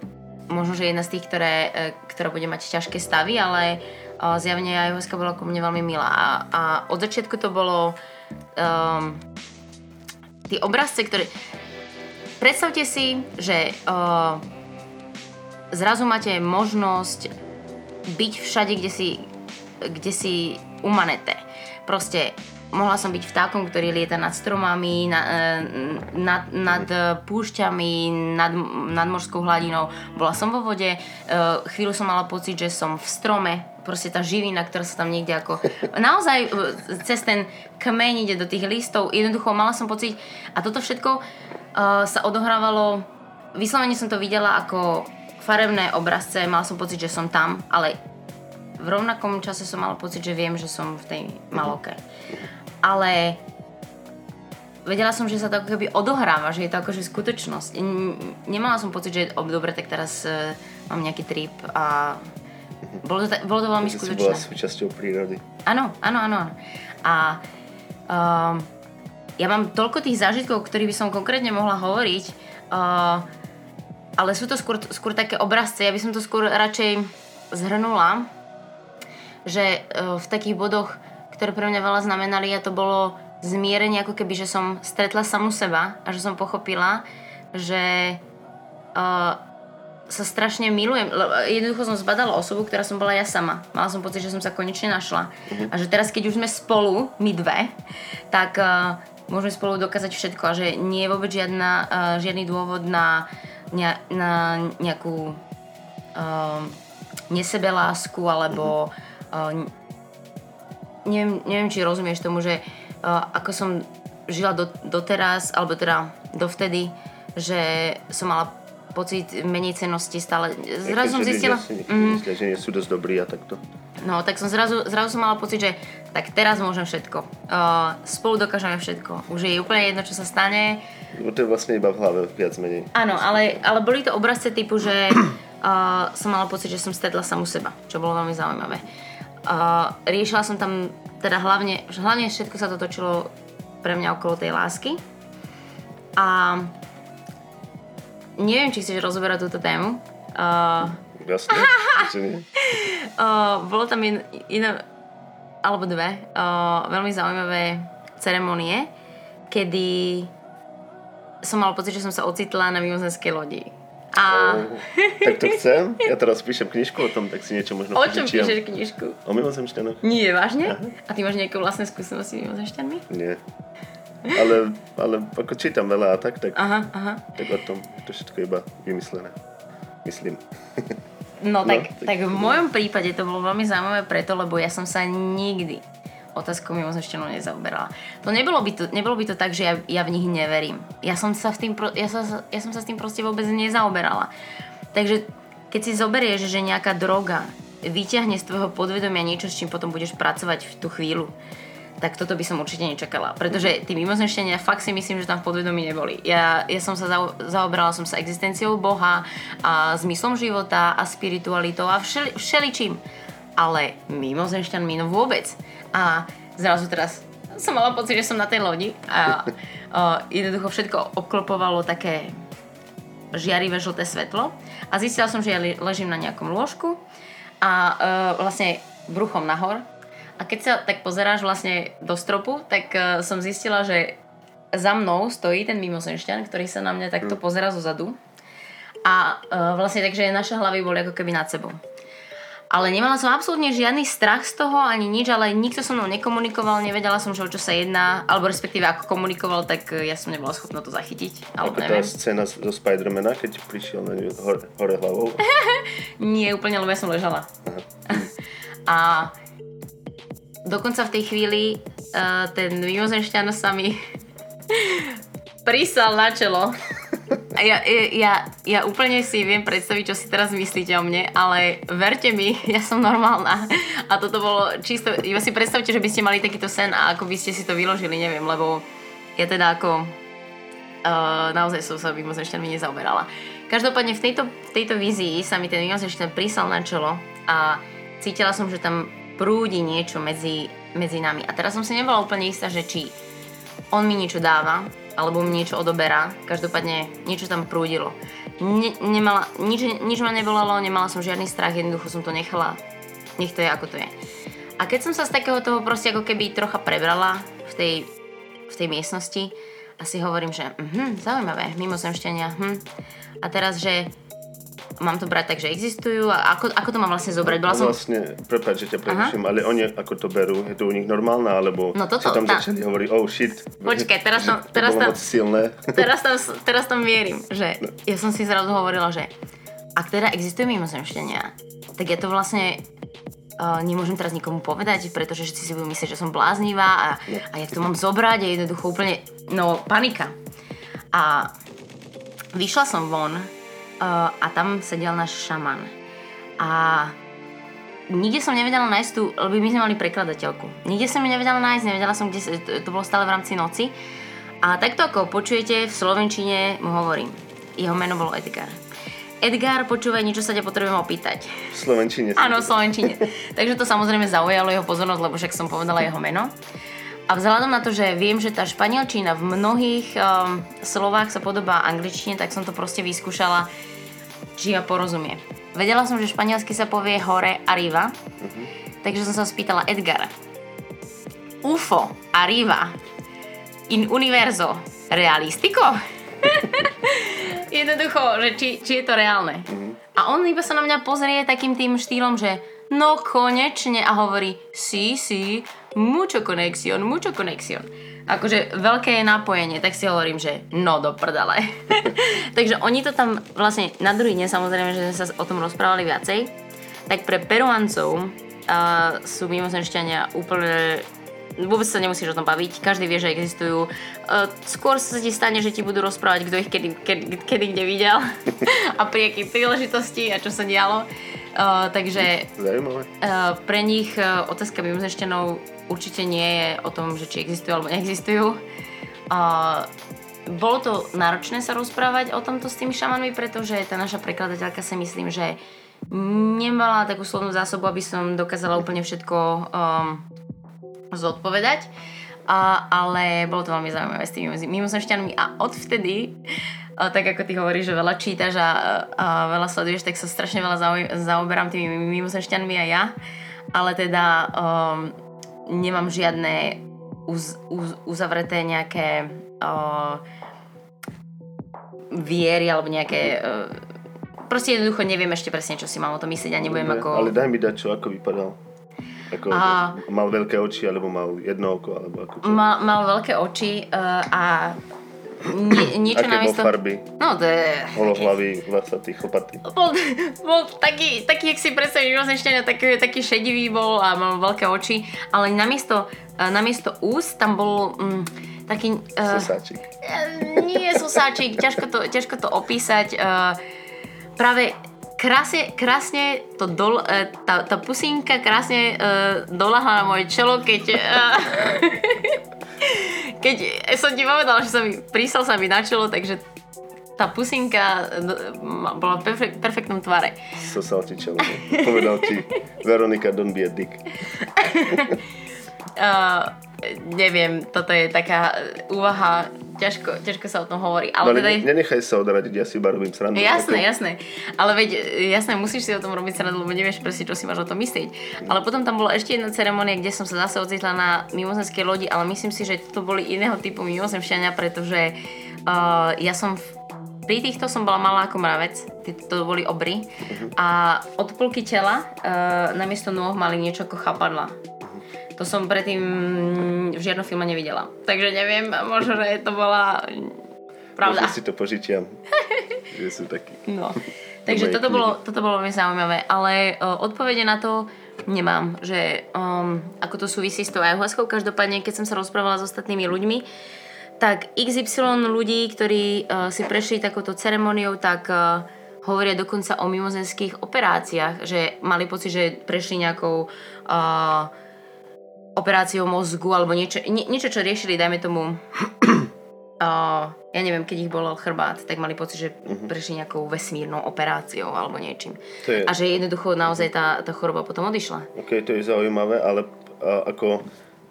[0.49, 3.79] možno, že jedna z tých, ktoré, e, ktorá bude mať ťažké stavy, ale
[4.19, 6.09] zjavne ayahuasca bola ku mne veľmi milá.
[6.11, 7.95] A, a od začiatku to bolo
[8.59, 9.15] um,
[10.47, 11.25] tie obrazce, ktoré...
[12.39, 14.39] Predstavte si, že uh,
[15.75, 17.27] zrazu máte možnosť
[18.15, 19.19] byť všade, kde si,
[19.83, 21.35] kde si umanete.
[21.83, 22.31] Proste
[22.69, 25.39] mohla som byť vtákom, ktorý lieta nad stromami, na, e,
[26.17, 27.91] nad, nad e, púšťami,
[28.37, 28.53] nad,
[28.93, 29.89] nad morskou hladinou.
[30.13, 30.97] Bola som vo vode, e,
[31.73, 35.33] chvíľu som mala pocit, že som v strome, proste tá živina, ktorá sa tam niekde
[35.33, 35.57] ako...
[35.97, 36.53] Naozaj
[37.05, 37.49] cez ten
[37.81, 40.13] kmeň ide do tých listov, jednoducho mala som pocit
[40.53, 41.21] a toto všetko
[42.05, 43.05] sa odohrávalo,
[43.55, 45.05] vyslovene som to videla ako
[45.39, 47.95] farebné obrazce, mala som pocit, že som tam, ale
[48.79, 51.91] v rovnakom čase som mala pocit, že viem, že som v tej maloke.
[52.79, 53.35] Ale
[54.87, 57.77] vedela som, že sa to ako keby odohráva, že je to akože skutočnosť.
[58.49, 60.57] Nemala som pocit, že oh, dobre, tak teraz uh,
[60.89, 62.17] mám nejaký trip a
[63.05, 64.47] bolo to, ta- bolo to veľmi Si bola skutočné.
[64.49, 65.35] súčasťou prírody.
[65.67, 66.19] Áno, áno.
[66.25, 66.41] áno.
[67.03, 67.37] A
[68.07, 68.55] um,
[69.37, 72.25] ja mám toľko tých zážitkov, o ktorých by som konkrétne mohla hovoriť,
[72.71, 73.19] uh,
[74.15, 75.85] ale sú to skôr, skôr také obrazce.
[75.85, 77.03] Ja by som to skôr radšej
[77.53, 78.25] zhrnula,
[79.43, 80.95] že uh, v takých bodoch,
[81.39, 85.55] ktoré pre mňa veľa znamenali, a to bolo zmierenie, ako keby, že som stretla samu
[85.55, 87.07] seba a že som pochopila,
[87.55, 88.19] že
[88.91, 89.39] uh,
[90.11, 91.07] sa strašne milujem.
[91.47, 93.63] Jednoducho som zbadala osobu, ktorá som bola ja sama.
[93.71, 95.31] Mala som pocit, že som sa konečne našla.
[95.71, 97.71] A že teraz, keď už sme spolu, my dve,
[98.27, 98.99] tak uh,
[99.31, 103.31] môžeme spolu dokázať všetko a že nie je vôbec žiadna, uh, žiadny dôvod na,
[103.71, 104.31] na, na
[104.83, 106.61] nejakú uh,
[107.31, 108.91] nesebelásku alebo
[109.31, 109.78] uh,
[111.09, 112.61] neviem, neviem, či rozumieš tomu, že
[113.01, 113.69] uh, ako som
[114.29, 116.93] žila do, doteraz, alebo teda dovtedy,
[117.33, 117.59] že
[118.13, 118.53] som mala
[118.93, 120.53] pocit menej cennosti stále.
[120.65, 121.57] Zrazu som zistila...
[121.89, 123.57] Mm, myslia, že nie sú dosť dobrí a takto.
[124.05, 125.71] No, tak som zrazu, zrazu som mala pocit, že
[126.15, 127.19] tak teraz môžem všetko.
[127.51, 129.29] Uh, spolu dokážeme všetko.
[129.29, 130.81] Už je úplne jedno, čo sa stane.
[131.19, 132.87] Bo to je vlastne iba v hlave, viac menej.
[132.95, 137.21] Áno, ale, ale boli to obrazce typu, že uh, som mala pocit, že som stretla
[137.21, 138.77] samu seba, čo bolo veľmi zaujímavé.
[138.79, 139.08] Uh,
[140.03, 140.91] riešila som tam,
[141.23, 143.31] teda hlavne, hlavne všetko sa to točilo
[143.79, 144.91] pre mňa okolo tej lásky.
[146.19, 146.57] A
[148.39, 149.99] neviem, či chceš rozoberať túto tému.
[150.35, 150.91] Uh,
[151.27, 151.61] Jasne?
[153.19, 154.81] Uh, bolo tam in, iné,
[155.61, 157.77] alebo dve, uh, veľmi zaujímavé
[158.19, 158.87] ceremonie,
[159.51, 160.23] kedy
[161.39, 163.63] som mala pocit, že som sa ocitla na mimozenskej lodi.
[164.11, 164.79] A Oh,
[165.19, 165.93] tak to chcem.
[166.01, 168.41] Ja teraz píšem knižku o tom, tak si niečo možno o čom požičiam.
[168.41, 169.05] píšeš knižku?
[169.23, 170.01] O mimozemšťanoch?
[170.01, 170.75] Nie, vážne?
[171.05, 172.97] A ty máš nejaké vlastné skúsenosti s mimozemšťanmi?
[173.11, 173.37] Nie.
[174.21, 177.13] Ale, ale ako čítam veľa a tak, tak, Aha, aha.
[177.33, 179.31] tak o tom to všetko iba vymyslené.
[180.03, 180.35] Myslím.
[181.39, 184.83] No, tak, tak- tak v mojom prípade to bolo veľmi zaujímavé preto, lebo ja som
[184.83, 185.79] sa nikdy
[186.35, 187.89] otázkou mimozemšťanov nezaoberala.
[188.25, 190.81] To nebolo by to, nebolo by to tak, že ja, ja v nich neverím.
[191.01, 194.29] Ja som, sa v tým, ja, sa, ja som sa s tým proste vôbec nezaoberala.
[194.93, 195.25] Takže
[195.69, 197.45] keď si zoberieš, že nejaká droga
[197.85, 201.31] vyťahne z tvojho podvedomia niečo, s čím potom budeš pracovať v tú chvíľu,
[201.99, 203.35] tak toto by som určite nečakala.
[203.35, 206.23] Pretože tí mimozemšťania fakt si myslím, že tam v podvedomí neboli.
[206.23, 209.27] Ja, ja som sa zao, zaoberala som sa existenciou Boha
[209.61, 212.95] a zmyslom života a spiritualitou a všeli, všeličím.
[213.59, 215.51] Ale mimozemšťanmi no vôbec.
[215.93, 216.27] A
[216.59, 217.25] zrazu teraz
[217.59, 219.43] som mala pocit, že som na tej lodi a
[219.95, 222.31] uh, jednoducho všetko obklopovalo také
[223.35, 224.49] žiarivé žlté svetlo.
[224.89, 226.97] A zistila som, že ja le- ležím na nejakom lôžku
[227.61, 227.95] a uh,
[228.39, 229.83] vlastne bruchom nahor.
[230.39, 234.15] A keď sa tak pozeráš vlastne do stropu, tak uh, som zistila, že
[234.69, 238.15] za mnou stojí ten mimozemšťan, ktorý sa na mňa takto pozerá zo zadu.
[239.03, 241.73] A uh, vlastne takže naše hlavy boli ako keby nad sebou.
[242.69, 246.85] Ale nemala som absolútne žiadny strach z toho, ani nič, ale nikto so mnou nekomunikoval,
[246.85, 250.29] nevedela som, že o čo sa jedná, alebo respektíve ako komunikoval, tak eh, ja som
[250.29, 252.05] nebola schopná to zachytiť, alebo Ako tá neviem.
[252.05, 255.33] scéna z- zo Spidermana, keď prišiel na ňu hore, hore hlavou.
[256.21, 257.49] Nie úplne, lebo ja som ležala.
[258.85, 259.29] A
[260.61, 261.63] dokonca v tej chvíli
[262.13, 263.97] uh, ten mimozemšťan sa mi
[265.65, 266.69] prisal na čelo.
[267.59, 272.31] Ja, ja, ja úplne si viem predstaviť, čo si teraz myslíte o mne, ale verte
[272.33, 273.67] mi, ja som normálna.
[274.07, 277.29] A toto bolo čisto, iba si predstavte, že by ste mali takýto sen a ako
[277.29, 278.81] by ste si to vyložili, neviem, lebo
[279.37, 280.03] ja teda ako
[281.05, 283.27] uh, naozaj som sa mimozemšťanmi nezaoberala.
[283.69, 287.77] Každopádne v tejto, v tejto vízii sa mi ten mimozemšťan prísal na čelo a
[288.23, 289.05] cítila som, že tam
[289.37, 291.45] prúdi niečo medzi, medzi nami.
[291.45, 293.07] A teraz som si nebola úplne istá, že či
[293.93, 294.83] on mi niečo dáva,
[295.19, 296.31] alebo mi niečo odoberá.
[296.47, 298.15] Každopádne niečo tam prúdilo.
[298.63, 302.79] Ne, nemala, nič, nič ma nebolalo, nemala som žiadny strach, jednoducho som to nechala.
[303.35, 304.07] Nech to je, ako to je.
[304.79, 307.93] A keď som sa z takého toho proste ako keby trocha prebrala v tej,
[308.71, 309.43] v tej miestnosti
[309.99, 312.77] a si hovorím, že mhm, zaujímavé, mimozemšťania, hm.
[313.39, 314.11] A teraz, že
[314.99, 317.57] mám to brať tak, že existujú a ako, ako to mám vlastne zobrať?
[317.59, 317.87] Bola som...
[317.89, 321.47] Vlastne, prepáč, že ťa preruším, ale oni ako to berú, je to u nich normálne,
[321.47, 323.55] alebo No toto, si tam tá- začali hovoriť, oh shit.
[323.79, 325.71] Počkaj, teraz tam- teraz tam- silné.
[325.91, 329.27] teraz tam, teraz tam mierim, že ja som si zrazu hovorila, že
[329.95, 331.41] ak teda existujú mimozemšťania,
[331.95, 332.79] tak ja to vlastne
[333.59, 337.09] uh, nemôžem teraz nikomu povedať, pretože všetci si budú myslieť, že som bláznivá a,
[337.51, 339.19] a jak to mám zobrať a jednoducho úplne,
[339.51, 340.31] no panika.
[341.11, 341.51] A
[342.55, 343.35] vyšla som von
[344.03, 345.83] a tam sedel náš šaman.
[346.59, 346.69] A
[348.09, 350.89] nikde som nevedela nájsť tú, lebo my sme mali prekladateľku.
[350.89, 353.93] Nikde som ju nevedela nájsť, nevedela som, kde to, bolo stále v rámci noci.
[354.59, 357.31] A takto ako počujete, v Slovenčine mu hovorím.
[357.79, 358.67] Jeho meno bolo Edgar.
[359.39, 361.47] Edgar, počúvaj, niečo sa ťa potrebujem opýtať.
[361.47, 362.35] V Slovenčine.
[362.35, 363.15] Áno, v Slovenčine.
[363.57, 366.51] Takže to samozrejme zaujalo jeho pozornosť, lebo však som povedala jeho meno.
[367.29, 371.85] A vzhľadom na to, že viem, že tá španielčina v mnohých um, slovách sa podobá
[371.85, 373.69] angličtine, tak som to proste vyskúšala,
[374.59, 375.39] či ma porozumie.
[375.71, 378.11] Vedela som, že španielsky sa povie hore arriva,
[378.99, 380.27] takže som sa spýtala Edgar.
[381.63, 382.91] UFO, arriva.
[383.89, 384.77] in univerzo
[385.09, 385.81] realistico?
[387.73, 389.61] Jednoducho, že či, či je to reálne.
[390.13, 392.61] A on iba sa na mňa pozrie takým tým štýlom, že
[392.93, 395.63] no konečne a hovorí sí, sí,
[395.95, 397.85] mucho conexión, mucho conexión.
[398.29, 401.65] Akože veľké napojenie, tak si hovorím, že no do prdale.
[402.57, 406.05] Takže oni to tam vlastne na druhý deň samozrejme, že sme sa o tom rozprávali
[406.05, 406.45] viacej,
[407.09, 411.01] tak pre Peruancov uh, sú mimozemšťania úplne
[411.57, 413.89] vôbec sa nemusíš o tom baviť, každý vie, že existujú.
[414.29, 417.83] Uh, skôr sa ti stane, že ti budú rozprávať, kto ich kedy, kedy, kedy kde
[417.83, 418.17] videl
[418.99, 421.03] a pri akej príležitosti a čo sa dialo.
[421.59, 425.59] Uh, takže uh, pre nich uh, otázka mimozemšťanov
[425.91, 428.55] určite nie je o tom, že či existujú alebo neexistujú.
[429.27, 429.83] Uh,
[430.47, 434.95] bolo to náročné sa rozprávať o tomto s tými šamanmi, pretože tá naša prekladateľka si
[434.95, 435.59] myslím, že
[436.15, 440.23] nemala takú slovnú zásobu, aby som dokázala úplne všetko um,
[441.11, 441.91] zodpovedať.
[442.49, 446.33] A, ale bolo to veľmi zaujímavé s tými mimozemšťanmi a odvtedy,
[447.07, 448.69] tak ako ty hovoríš, že veľa čítaš a,
[449.15, 453.03] a veľa sleduješ, tak sa strašne veľa zauj- zaoberám tými mimozemšťanmi a ja.
[453.71, 454.99] Ale teda um,
[455.71, 456.83] nemám žiadne
[457.31, 459.31] uz, uz, uzavreté nejaké
[459.63, 460.19] uh,
[462.11, 463.39] viery alebo nejaké...
[463.39, 463.71] Uh,
[464.51, 467.09] proste jednoducho neviem ešte presne, čo si mám o tom myslieť a nebudem Dobre, ako...
[467.15, 468.49] Ale daj mi dať, čo ako vypadal.
[469.29, 472.49] Ako, A- mal veľké oči, alebo mal jedno oko, alebo ako čo?
[472.49, 474.43] Mal, mal veľké oči uh, a
[475.47, 476.61] nie, niečo Aké namiesto...
[476.63, 476.99] farby?
[477.15, 477.63] No to je...
[477.95, 479.63] Holohlavý, vlasatý, chopatý.
[479.71, 479.95] Bol,
[480.43, 485.07] bol taký, taký, jak si predstavíš, mimozemšťania, taký, taký šedivý bol a mal veľké oči,
[485.31, 488.23] ale namiesto, uh, namiesto úst tam bol mm,
[488.67, 488.99] taký...
[489.15, 489.79] Uh, Sosáčik.
[490.67, 493.15] nie sosáčik, ťažko to, ťažko to opísať.
[493.15, 493.55] Uh,
[494.35, 494.75] práve
[495.19, 500.83] krásne, krásne to dol, uh, tá, tá pusínka krásne uh, dolahla na moje čelo, keď...
[500.95, 501.35] Uh,
[503.43, 503.57] keď
[503.99, 506.39] som ti povedala, že sa mi, prísal sa mi na čelo, takže
[507.19, 508.07] tá pusinka
[508.95, 510.39] bola v perfek- perfektnom tvare.
[510.55, 511.35] Sosal ti čelo.
[511.83, 512.39] Povedal ti,
[512.87, 513.91] Veronika, don't be a dick.
[515.99, 516.47] Uh,
[517.11, 518.55] neviem, toto je taká
[518.87, 521.11] úvaha, ťažko, ťažko sa o tom hovorí.
[521.11, 523.39] No, Ale ale teda ne- nenechaj sa odradiť, ja si iba robím srandu.
[523.39, 524.11] Jasné, Ako- jasné.
[524.55, 524.89] Ale veď,
[525.31, 527.79] jasné, musíš si o tom robiť srandu, lebo nevieš presne, čo si máš o tom
[527.79, 528.07] myslieť.
[528.47, 532.07] Ale potom tam bola ešte jedna ceremonia, kde som sa zase ocitla na mimozemskej lodi,
[532.07, 535.15] ale myslím si, že to boli iného typu mimozemšťania, pretože
[535.67, 536.63] uh, ja som v,
[537.27, 538.75] pri týchto som bola malá ako mravec,
[539.29, 540.05] to boli obry
[540.57, 544.49] a od polky tela uh, namiesto nôh mali niečo ako chapadla.
[545.39, 546.03] To som predtým
[546.91, 547.87] v žiadnom filme nevidela.
[548.03, 550.03] Takže neviem, možno, že to bola
[550.99, 551.23] pravda.
[551.23, 552.03] Možno si to požičiam.
[552.99, 553.55] že sú takí.
[553.71, 553.95] No.
[554.47, 554.95] Takže toto knihy.
[554.99, 557.87] bolo, toto bolo veľmi zaujímavé, ale uh, odpovede na to
[558.27, 561.23] nemám, že um, ako to súvisí s tou ayahuaskou.
[561.23, 563.37] Každopádne, keď som sa rozprávala s ostatnými ľuďmi,
[564.19, 568.67] tak XY ľudí, ktorí uh, si prešli takouto ceremoniou, tak uh,
[569.07, 574.51] hovoria dokonca o mimozemských operáciách, že mali pocit, že prešli nejakou uh,
[575.59, 578.55] operáciou mozgu alebo niečo, nie, niečo, čo riešili, dajme tomu
[579.79, 582.49] uh, ja neviem, keď ich bolel chrbát, tak mali pocit, že
[582.87, 585.35] prešli nejakou vesmírnou operáciou alebo niečím.
[585.65, 588.39] To je- A že jednoducho naozaj tá, tá choroba potom odišla.
[588.39, 589.67] OK, to je zaujímavé, ale
[589.99, 590.63] a, ako,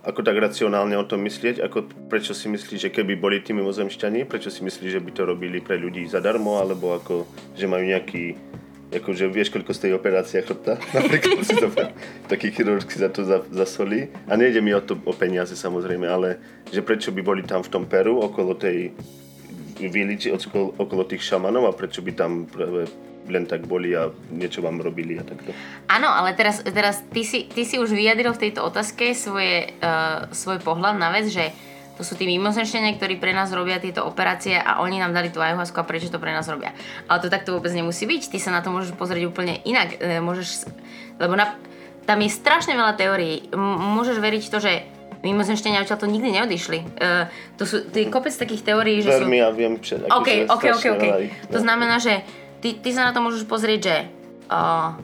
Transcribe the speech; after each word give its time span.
ako 0.03 0.21
tak 0.23 0.37
racionálne 0.37 0.97
o 0.97 1.05
tom 1.05 1.23
myslieť, 1.23 1.61
ako 1.61 1.79
prečo 2.09 2.33
si 2.33 2.49
myslíš, 2.49 2.89
že 2.89 2.91
keby 2.91 3.15
boli 3.15 3.41
tí 3.41 3.53
mimozemšťani, 3.53 4.25
prečo 4.25 4.49
si 4.49 4.61
myslíš, 4.61 4.91
že 4.97 5.05
by 5.05 5.11
to 5.13 5.23
robili 5.25 5.61
pre 5.61 5.77
ľudí 5.77 6.05
zadarmo, 6.05 6.59
alebo 6.59 6.97
ako, 6.97 7.29
že 7.55 7.69
majú 7.69 7.85
nejaký, 7.85 8.25
akože 8.89 9.29
vieš, 9.29 9.53
koľko 9.53 9.73
stojí 9.77 9.93
operácia 9.93 10.41
chrbta? 10.41 10.81
Napríklad 10.97 11.45
si 11.45 11.55
to 11.57 11.69
taký 12.33 12.53
chirurg 12.53 12.89
si 12.89 12.99
za 12.99 13.13
to 13.13 13.25
za, 13.25 13.45
zasolí. 13.53 14.09
A 14.29 14.37
nejde 14.37 14.65
mi 14.65 14.73
o 14.73 14.81
to 14.81 14.97
o 15.05 15.13
peniaze 15.13 15.53
samozrejme, 15.53 16.09
ale 16.09 16.41
že 16.73 16.81
prečo 16.81 17.13
by 17.13 17.21
boli 17.21 17.43
tam 17.45 17.61
v 17.61 17.73
tom 17.73 17.85
Peru 17.85 18.21
okolo 18.21 18.57
tej 18.57 18.97
viliči, 19.79 20.35
okolo, 20.35 20.75
okolo 20.75 21.07
tých 21.07 21.23
šamanov 21.23 21.71
a 21.71 21.77
prečo 21.77 22.03
by 22.03 22.13
tam 22.17 22.51
práve 22.51 22.91
len 23.29 23.45
tak 23.45 23.69
boli 23.69 23.93
a 23.93 24.09
niečo 24.33 24.65
vám 24.65 24.81
robili 24.81 25.21
a 25.21 25.23
takto. 25.23 25.53
Áno, 25.87 26.09
ale 26.09 26.33
teraz, 26.33 26.65
teraz 26.65 27.05
ty, 27.13 27.23
si, 27.23 27.45
ty 27.47 27.69
si 27.69 27.77
už 27.77 27.93
vyjadril 27.93 28.33
v 28.33 28.49
tejto 28.49 28.65
otázke 28.65 29.13
svoje, 29.13 29.69
uh, 29.85 30.27
svoj 30.33 30.65
pohľad 30.65 30.97
na 30.97 31.13
vec, 31.13 31.29
že 31.29 31.53
to 31.99 32.07
sú 32.07 32.15
tí 32.15 32.31
mimozemšťania, 32.31 32.95
ktorí 32.95 33.19
pre 33.19 33.35
nás 33.35 33.51
robia 33.51 33.83
tieto 33.83 34.07
operácie 34.07 34.55
a 34.55 34.79
oni 34.87 35.03
nám 35.03 35.11
dali 35.11 35.35
tú 35.35 35.43
ayahuasku 35.43 35.75
a 35.75 35.83
prečo 35.83 36.15
to 36.15 36.23
pre 36.23 36.31
nás 36.31 36.47
robia. 36.47 36.71
Ale 37.11 37.19
to 37.19 37.27
takto 37.27 37.59
vôbec 37.59 37.75
nemusí 37.75 38.07
byť. 38.07 38.31
Ty 38.31 38.39
sa 38.39 38.51
na 38.55 38.63
to 38.63 38.71
môžeš 38.71 38.95
pozrieť 38.95 39.27
úplne 39.27 39.59
inak. 39.67 39.99
E, 39.99 40.23
môžeš, 40.23 40.71
lebo 41.19 41.35
na, 41.35 41.59
tam 42.07 42.23
je 42.23 42.31
strašne 42.31 42.79
veľa 42.79 42.95
teórií. 42.95 43.51
M- 43.51 43.99
môžeš 43.99 44.23
veriť 44.23 44.45
to, 44.47 44.63
že 44.63 44.73
mimozemšťania 45.27 45.83
odtiaľ 45.83 45.99
to 45.99 46.07
nikdy 46.07 46.31
neodišli. 46.31 46.79
Uh, 47.03 47.27
to 47.59 47.67
sú 47.67 47.83
to 47.91 47.99
je 47.99 48.07
kopec 48.07 48.31
takých 48.31 48.63
teórií, 48.63 49.03
že 49.03 49.19
sú... 49.19 49.27
Veľmi 49.27 49.43
ja 49.43 49.51
viem, 49.51 49.75
že 49.83 49.99
OK, 50.07 50.47
akože 50.47 50.47
OK, 50.47 50.55
OK, 50.55 50.63
strašne 50.63 50.91
OK. 50.95 51.03
veľa 51.03 51.19
ich, 51.27 51.35
To 51.51 51.59
no. 51.59 51.65
znamená, 51.67 51.97
že 51.99 52.23
ty, 52.63 52.79
ty 52.79 52.95
sa 52.95 53.11
na 53.11 53.11
to 53.11 53.19
môžeš 53.19 53.43
pozrieť, 53.51 53.81
že 53.83 53.97
uh, 54.47 54.95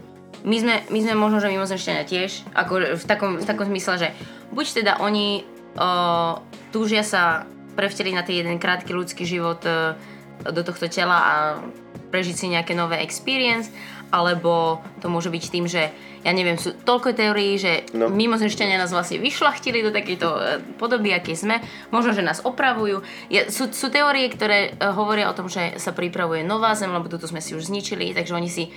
my, 0.47 0.57
sme, 0.61 0.74
my 0.86 0.99
sme 1.03 1.14
možno, 1.18 1.42
že 1.42 1.51
mimozemšťania 1.51 2.05
tiež, 2.07 2.47
ako 2.55 2.95
v 2.95 3.05
takom, 3.11 3.42
v 3.42 3.45
takom 3.45 3.66
zmysle, 3.66 3.95
že 3.99 4.09
buď 4.55 4.66
teda 4.86 4.92
oni 5.03 5.42
uh, 5.74 6.38
túžia 6.75 7.07
sa 7.07 7.47
prevteliť 7.79 8.14
na 8.18 8.27
ten 8.27 8.43
jeden 8.43 8.59
krátky 8.59 8.91
ľudský 8.91 9.22
život 9.22 9.62
uh, 9.62 9.95
do 10.43 10.62
tohto 10.66 10.91
tela 10.91 11.14
a 11.22 11.35
prežiť 12.11 12.35
si 12.35 12.47
nejaké 12.51 12.75
nové 12.75 12.99
experience, 12.99 13.70
alebo 14.15 14.79
to 15.03 15.11
môže 15.11 15.27
byť 15.27 15.45
tým, 15.51 15.67
že 15.67 15.91
ja 16.25 16.33
neviem, 16.33 16.57
sú 16.57 16.73
toľko 16.73 17.19
teórií, 17.19 17.61
že 17.61 17.85
no. 17.93 18.09
Mimozemšťania 18.09 18.81
nás 18.81 18.95
vlastne 18.95 19.21
vyšlachtili 19.21 19.85
do 19.85 19.93
takejto 19.93 20.29
e, 20.33 20.41
podoby, 20.81 21.12
aké 21.12 21.37
sme. 21.37 21.61
Možno, 21.93 22.17
že 22.17 22.25
nás 22.25 22.41
opravujú. 22.41 23.05
Je, 23.29 23.45
sú, 23.53 23.69
sú 23.75 23.93
teórie, 23.93 24.33
ktoré 24.33 24.73
e, 24.73 24.89
hovoria 24.89 25.29
o 25.29 25.37
tom, 25.37 25.53
že 25.53 25.77
sa 25.77 25.93
pripravuje 25.93 26.41
nová 26.41 26.73
zem, 26.73 26.89
lebo 26.89 27.12
túto 27.12 27.29
sme 27.29 27.45
si 27.45 27.53
už 27.53 27.69
zničili, 27.69 28.17
takže 28.17 28.33
oni 28.33 28.49
si 28.49 28.65
e, 28.65 28.73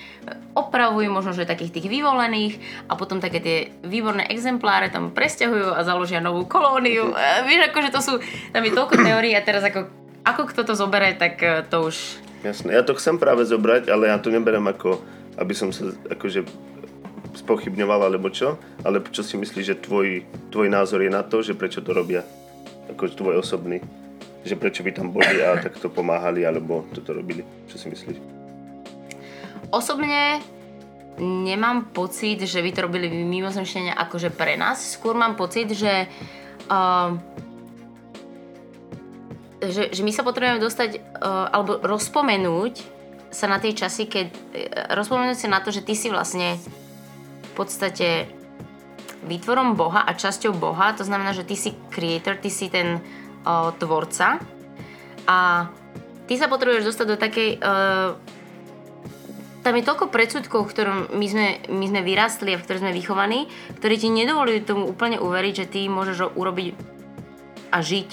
opravujú 0.59 1.07
možno, 1.07 1.31
že 1.31 1.47
takých 1.47 1.79
tých 1.79 1.87
vyvolených 1.87 2.59
a 2.91 2.99
potom 2.99 3.23
také 3.23 3.39
tie 3.39 3.57
výborné 3.79 4.27
exempláre 4.27 4.91
tam 4.91 5.15
presťahujú 5.15 5.71
a 5.71 5.87
založia 5.87 6.19
novú 6.19 6.43
kolóniu. 6.43 7.15
E, 7.15 7.47
vieš, 7.47 7.71
akože 7.71 7.89
to 7.95 8.01
sú, 8.03 8.13
tam 8.51 8.65
je 8.65 8.75
toľko 8.75 8.95
teórií 8.99 9.31
a 9.37 9.45
teraz 9.45 9.63
ako, 9.63 9.87
ako 10.27 10.51
kto 10.51 10.61
to 10.67 10.73
zoberie, 10.75 11.15
tak 11.15 11.39
to 11.71 11.79
už 11.79 12.27
Jasné, 12.45 12.77
ja 12.77 12.83
to 12.85 12.93
chcem 12.93 13.17
práve 13.17 13.43
zobrať, 13.49 13.89
ale 13.89 14.13
ja 14.13 14.21
to 14.21 14.29
neberem 14.29 14.61
ako, 14.69 15.01
aby 15.37 15.53
som 15.53 15.69
sa 15.69 15.93
akože 16.09 16.43
spochybňoval 17.37 18.09
alebo 18.09 18.33
čo, 18.33 18.57
ale 18.81 18.99
čo 19.13 19.21
si 19.21 19.37
myslíš, 19.37 19.65
že 19.65 19.77
tvoj, 19.77 20.25
tvoj 20.49 20.67
názor 20.73 21.05
je 21.05 21.11
na 21.13 21.21
to, 21.21 21.45
že 21.45 21.53
prečo 21.53 21.85
to 21.85 21.93
robia? 21.93 22.25
Ako 22.89 23.13
tvoj 23.13 23.39
osobný. 23.39 23.79
Že 24.41 24.57
prečo 24.57 24.81
by 24.81 24.91
tam 24.95 25.13
boli 25.13 25.37
a 25.43 25.59
takto 25.61 25.93
pomáhali 25.93 26.41
alebo 26.41 26.89
toto 26.95 27.13
robili. 27.13 27.45
Čo 27.69 27.77
si 27.77 27.87
myslíš? 27.93 28.17
Osobne 29.69 30.41
nemám 31.21 31.93
pocit, 31.93 32.41
že 32.45 32.61
by 32.61 32.69
to 32.73 32.85
robili 32.89 33.09
mimozemšťania 33.09 33.93
akože 33.97 34.33
pre 34.33 34.57
nás. 34.57 34.81
Skôr 34.97 35.13
mám 35.17 35.35
pocit, 35.35 35.69
že, 35.73 36.07
uh, 36.69 37.09
že, 39.61 39.93
že 39.93 40.01
my 40.01 40.11
sa 40.13 40.23
potrebujeme 40.23 40.61
dostať 40.61 40.89
uh, 40.97 41.53
alebo 41.53 41.81
rozpomenúť 41.81 42.96
sa 43.37 43.45
na 43.45 43.61
tie 43.61 43.77
časy, 43.77 44.09
keď 44.09 44.27
uh, 44.33 44.37
rozpomenúť 44.97 45.37
sa 45.37 45.53
na 45.53 45.61
to, 45.61 45.69
že 45.69 45.85
ty 45.85 45.93
si 45.93 46.09
vlastne 46.09 46.57
v 46.57 47.51
podstate 47.53 48.25
výtvorom 49.29 49.77
Boha 49.77 50.01
a 50.01 50.17
časťou 50.17 50.57
Boha, 50.57 50.97
to 50.97 51.05
znamená, 51.05 51.37
že 51.37 51.45
ty 51.45 51.53
si 51.53 51.77
creator, 51.93 52.41
ty 52.41 52.49
si 52.49 52.73
ten 52.73 52.97
uh, 52.97 53.69
tvorca 53.77 54.41
a 55.29 55.37
ty 56.25 56.33
sa 56.33 56.49
potrebuješ 56.49 56.89
dostať 56.89 57.05
do 57.05 57.17
takej 57.17 57.49
uh, 57.61 58.17
tam 59.61 59.75
je 59.75 59.83
toľko 59.83 60.07
predsudkov, 60.07 60.63
v 60.63 60.71
ktorom 60.71 60.97
my 61.11 61.27
sme, 61.27 61.47
my 61.67 61.85
sme 61.91 61.99
vyrastli 61.99 62.55
a 62.55 62.57
v 62.57 62.63
ktorej 62.63 62.87
sme 62.87 62.95
vychovaní, 62.95 63.51
ktorí 63.75 63.99
ti 63.99 64.07
nedovolujú 64.07 64.63
tomu 64.63 64.87
úplne 64.87 65.19
uveriť, 65.19 65.53
že 65.59 65.65
ty 65.67 65.91
môžeš 65.91 66.39
urobiť 66.39 66.71
a 67.75 67.83
žiť 67.83 68.09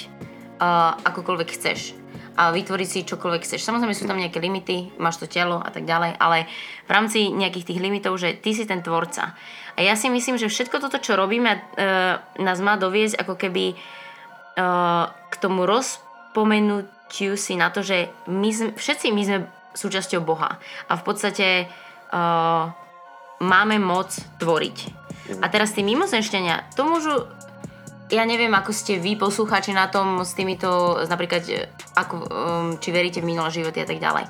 uh, 0.59 0.99
akokoľvek 1.07 1.49
chceš 1.55 2.04
a 2.35 2.51
vytvoriť 2.51 2.89
si 2.91 3.07
čokoľvek 3.07 3.43
chceš. 3.47 3.63
Samozrejme 3.63 3.95
sú 3.95 4.11
tam 4.11 4.19
nejaké 4.19 4.43
limity, 4.43 4.95
máš 4.99 5.23
to 5.23 5.31
telo 5.31 5.63
a 5.63 5.71
tak 5.71 5.87
ďalej, 5.87 6.19
ale 6.19 6.51
v 6.87 6.91
rámci 6.91 7.31
nejakých 7.31 7.75
tých 7.75 7.83
limitov, 7.83 8.19
že 8.19 8.35
ty 8.39 8.55
si 8.55 8.67
ten 8.67 8.83
tvorca. 8.83 9.39
A 9.75 9.81
ja 9.83 9.95
si 9.95 10.11
myslím, 10.11 10.39
že 10.39 10.51
všetko 10.51 10.83
toto, 10.83 10.99
čo 10.99 11.19
robíme, 11.19 11.51
uh, 11.55 12.19
nás 12.43 12.59
má 12.59 12.75
doviesť 12.79 13.19
ako 13.23 13.35
keby 13.39 13.75
uh, 13.75 15.11
k 15.31 15.35
tomu 15.39 15.67
rozpomenutiu 15.67 17.39
si 17.39 17.55
na 17.55 17.71
to, 17.71 17.83
že 17.83 18.11
my 18.31 18.51
sme, 18.51 18.71
všetci 18.75 19.07
my 19.15 19.23
sme 19.23 19.39
súčasťou 19.75 20.23
Boha. 20.23 20.59
A 20.91 20.93
v 20.95 21.03
podstate 21.03 21.67
uh, 21.67 22.71
máme 23.43 23.79
moc 23.83 24.15
tvoriť. 24.39 24.79
A 25.41 25.47
teraz 25.49 25.73
tí 25.73 25.81
mimozemšťania, 25.83 26.77
to 26.77 26.85
môžu 26.85 27.27
ja 28.15 28.23
neviem, 28.23 28.55
ako 28.55 28.71
ste 28.71 29.03
vy 29.03 29.19
poslucháči 29.19 29.75
na 29.75 29.91
tom 29.91 30.23
s 30.23 30.39
týmito, 30.39 31.03
napríklad, 31.11 31.43
e, 31.51 31.67
ako, 31.99 32.15
um, 32.23 32.69
či 32.79 32.95
veríte 32.95 33.19
v 33.19 33.35
minulé 33.35 33.51
životy 33.51 33.83
a 33.83 33.87
tak 33.91 33.99
ďalej. 33.99 34.25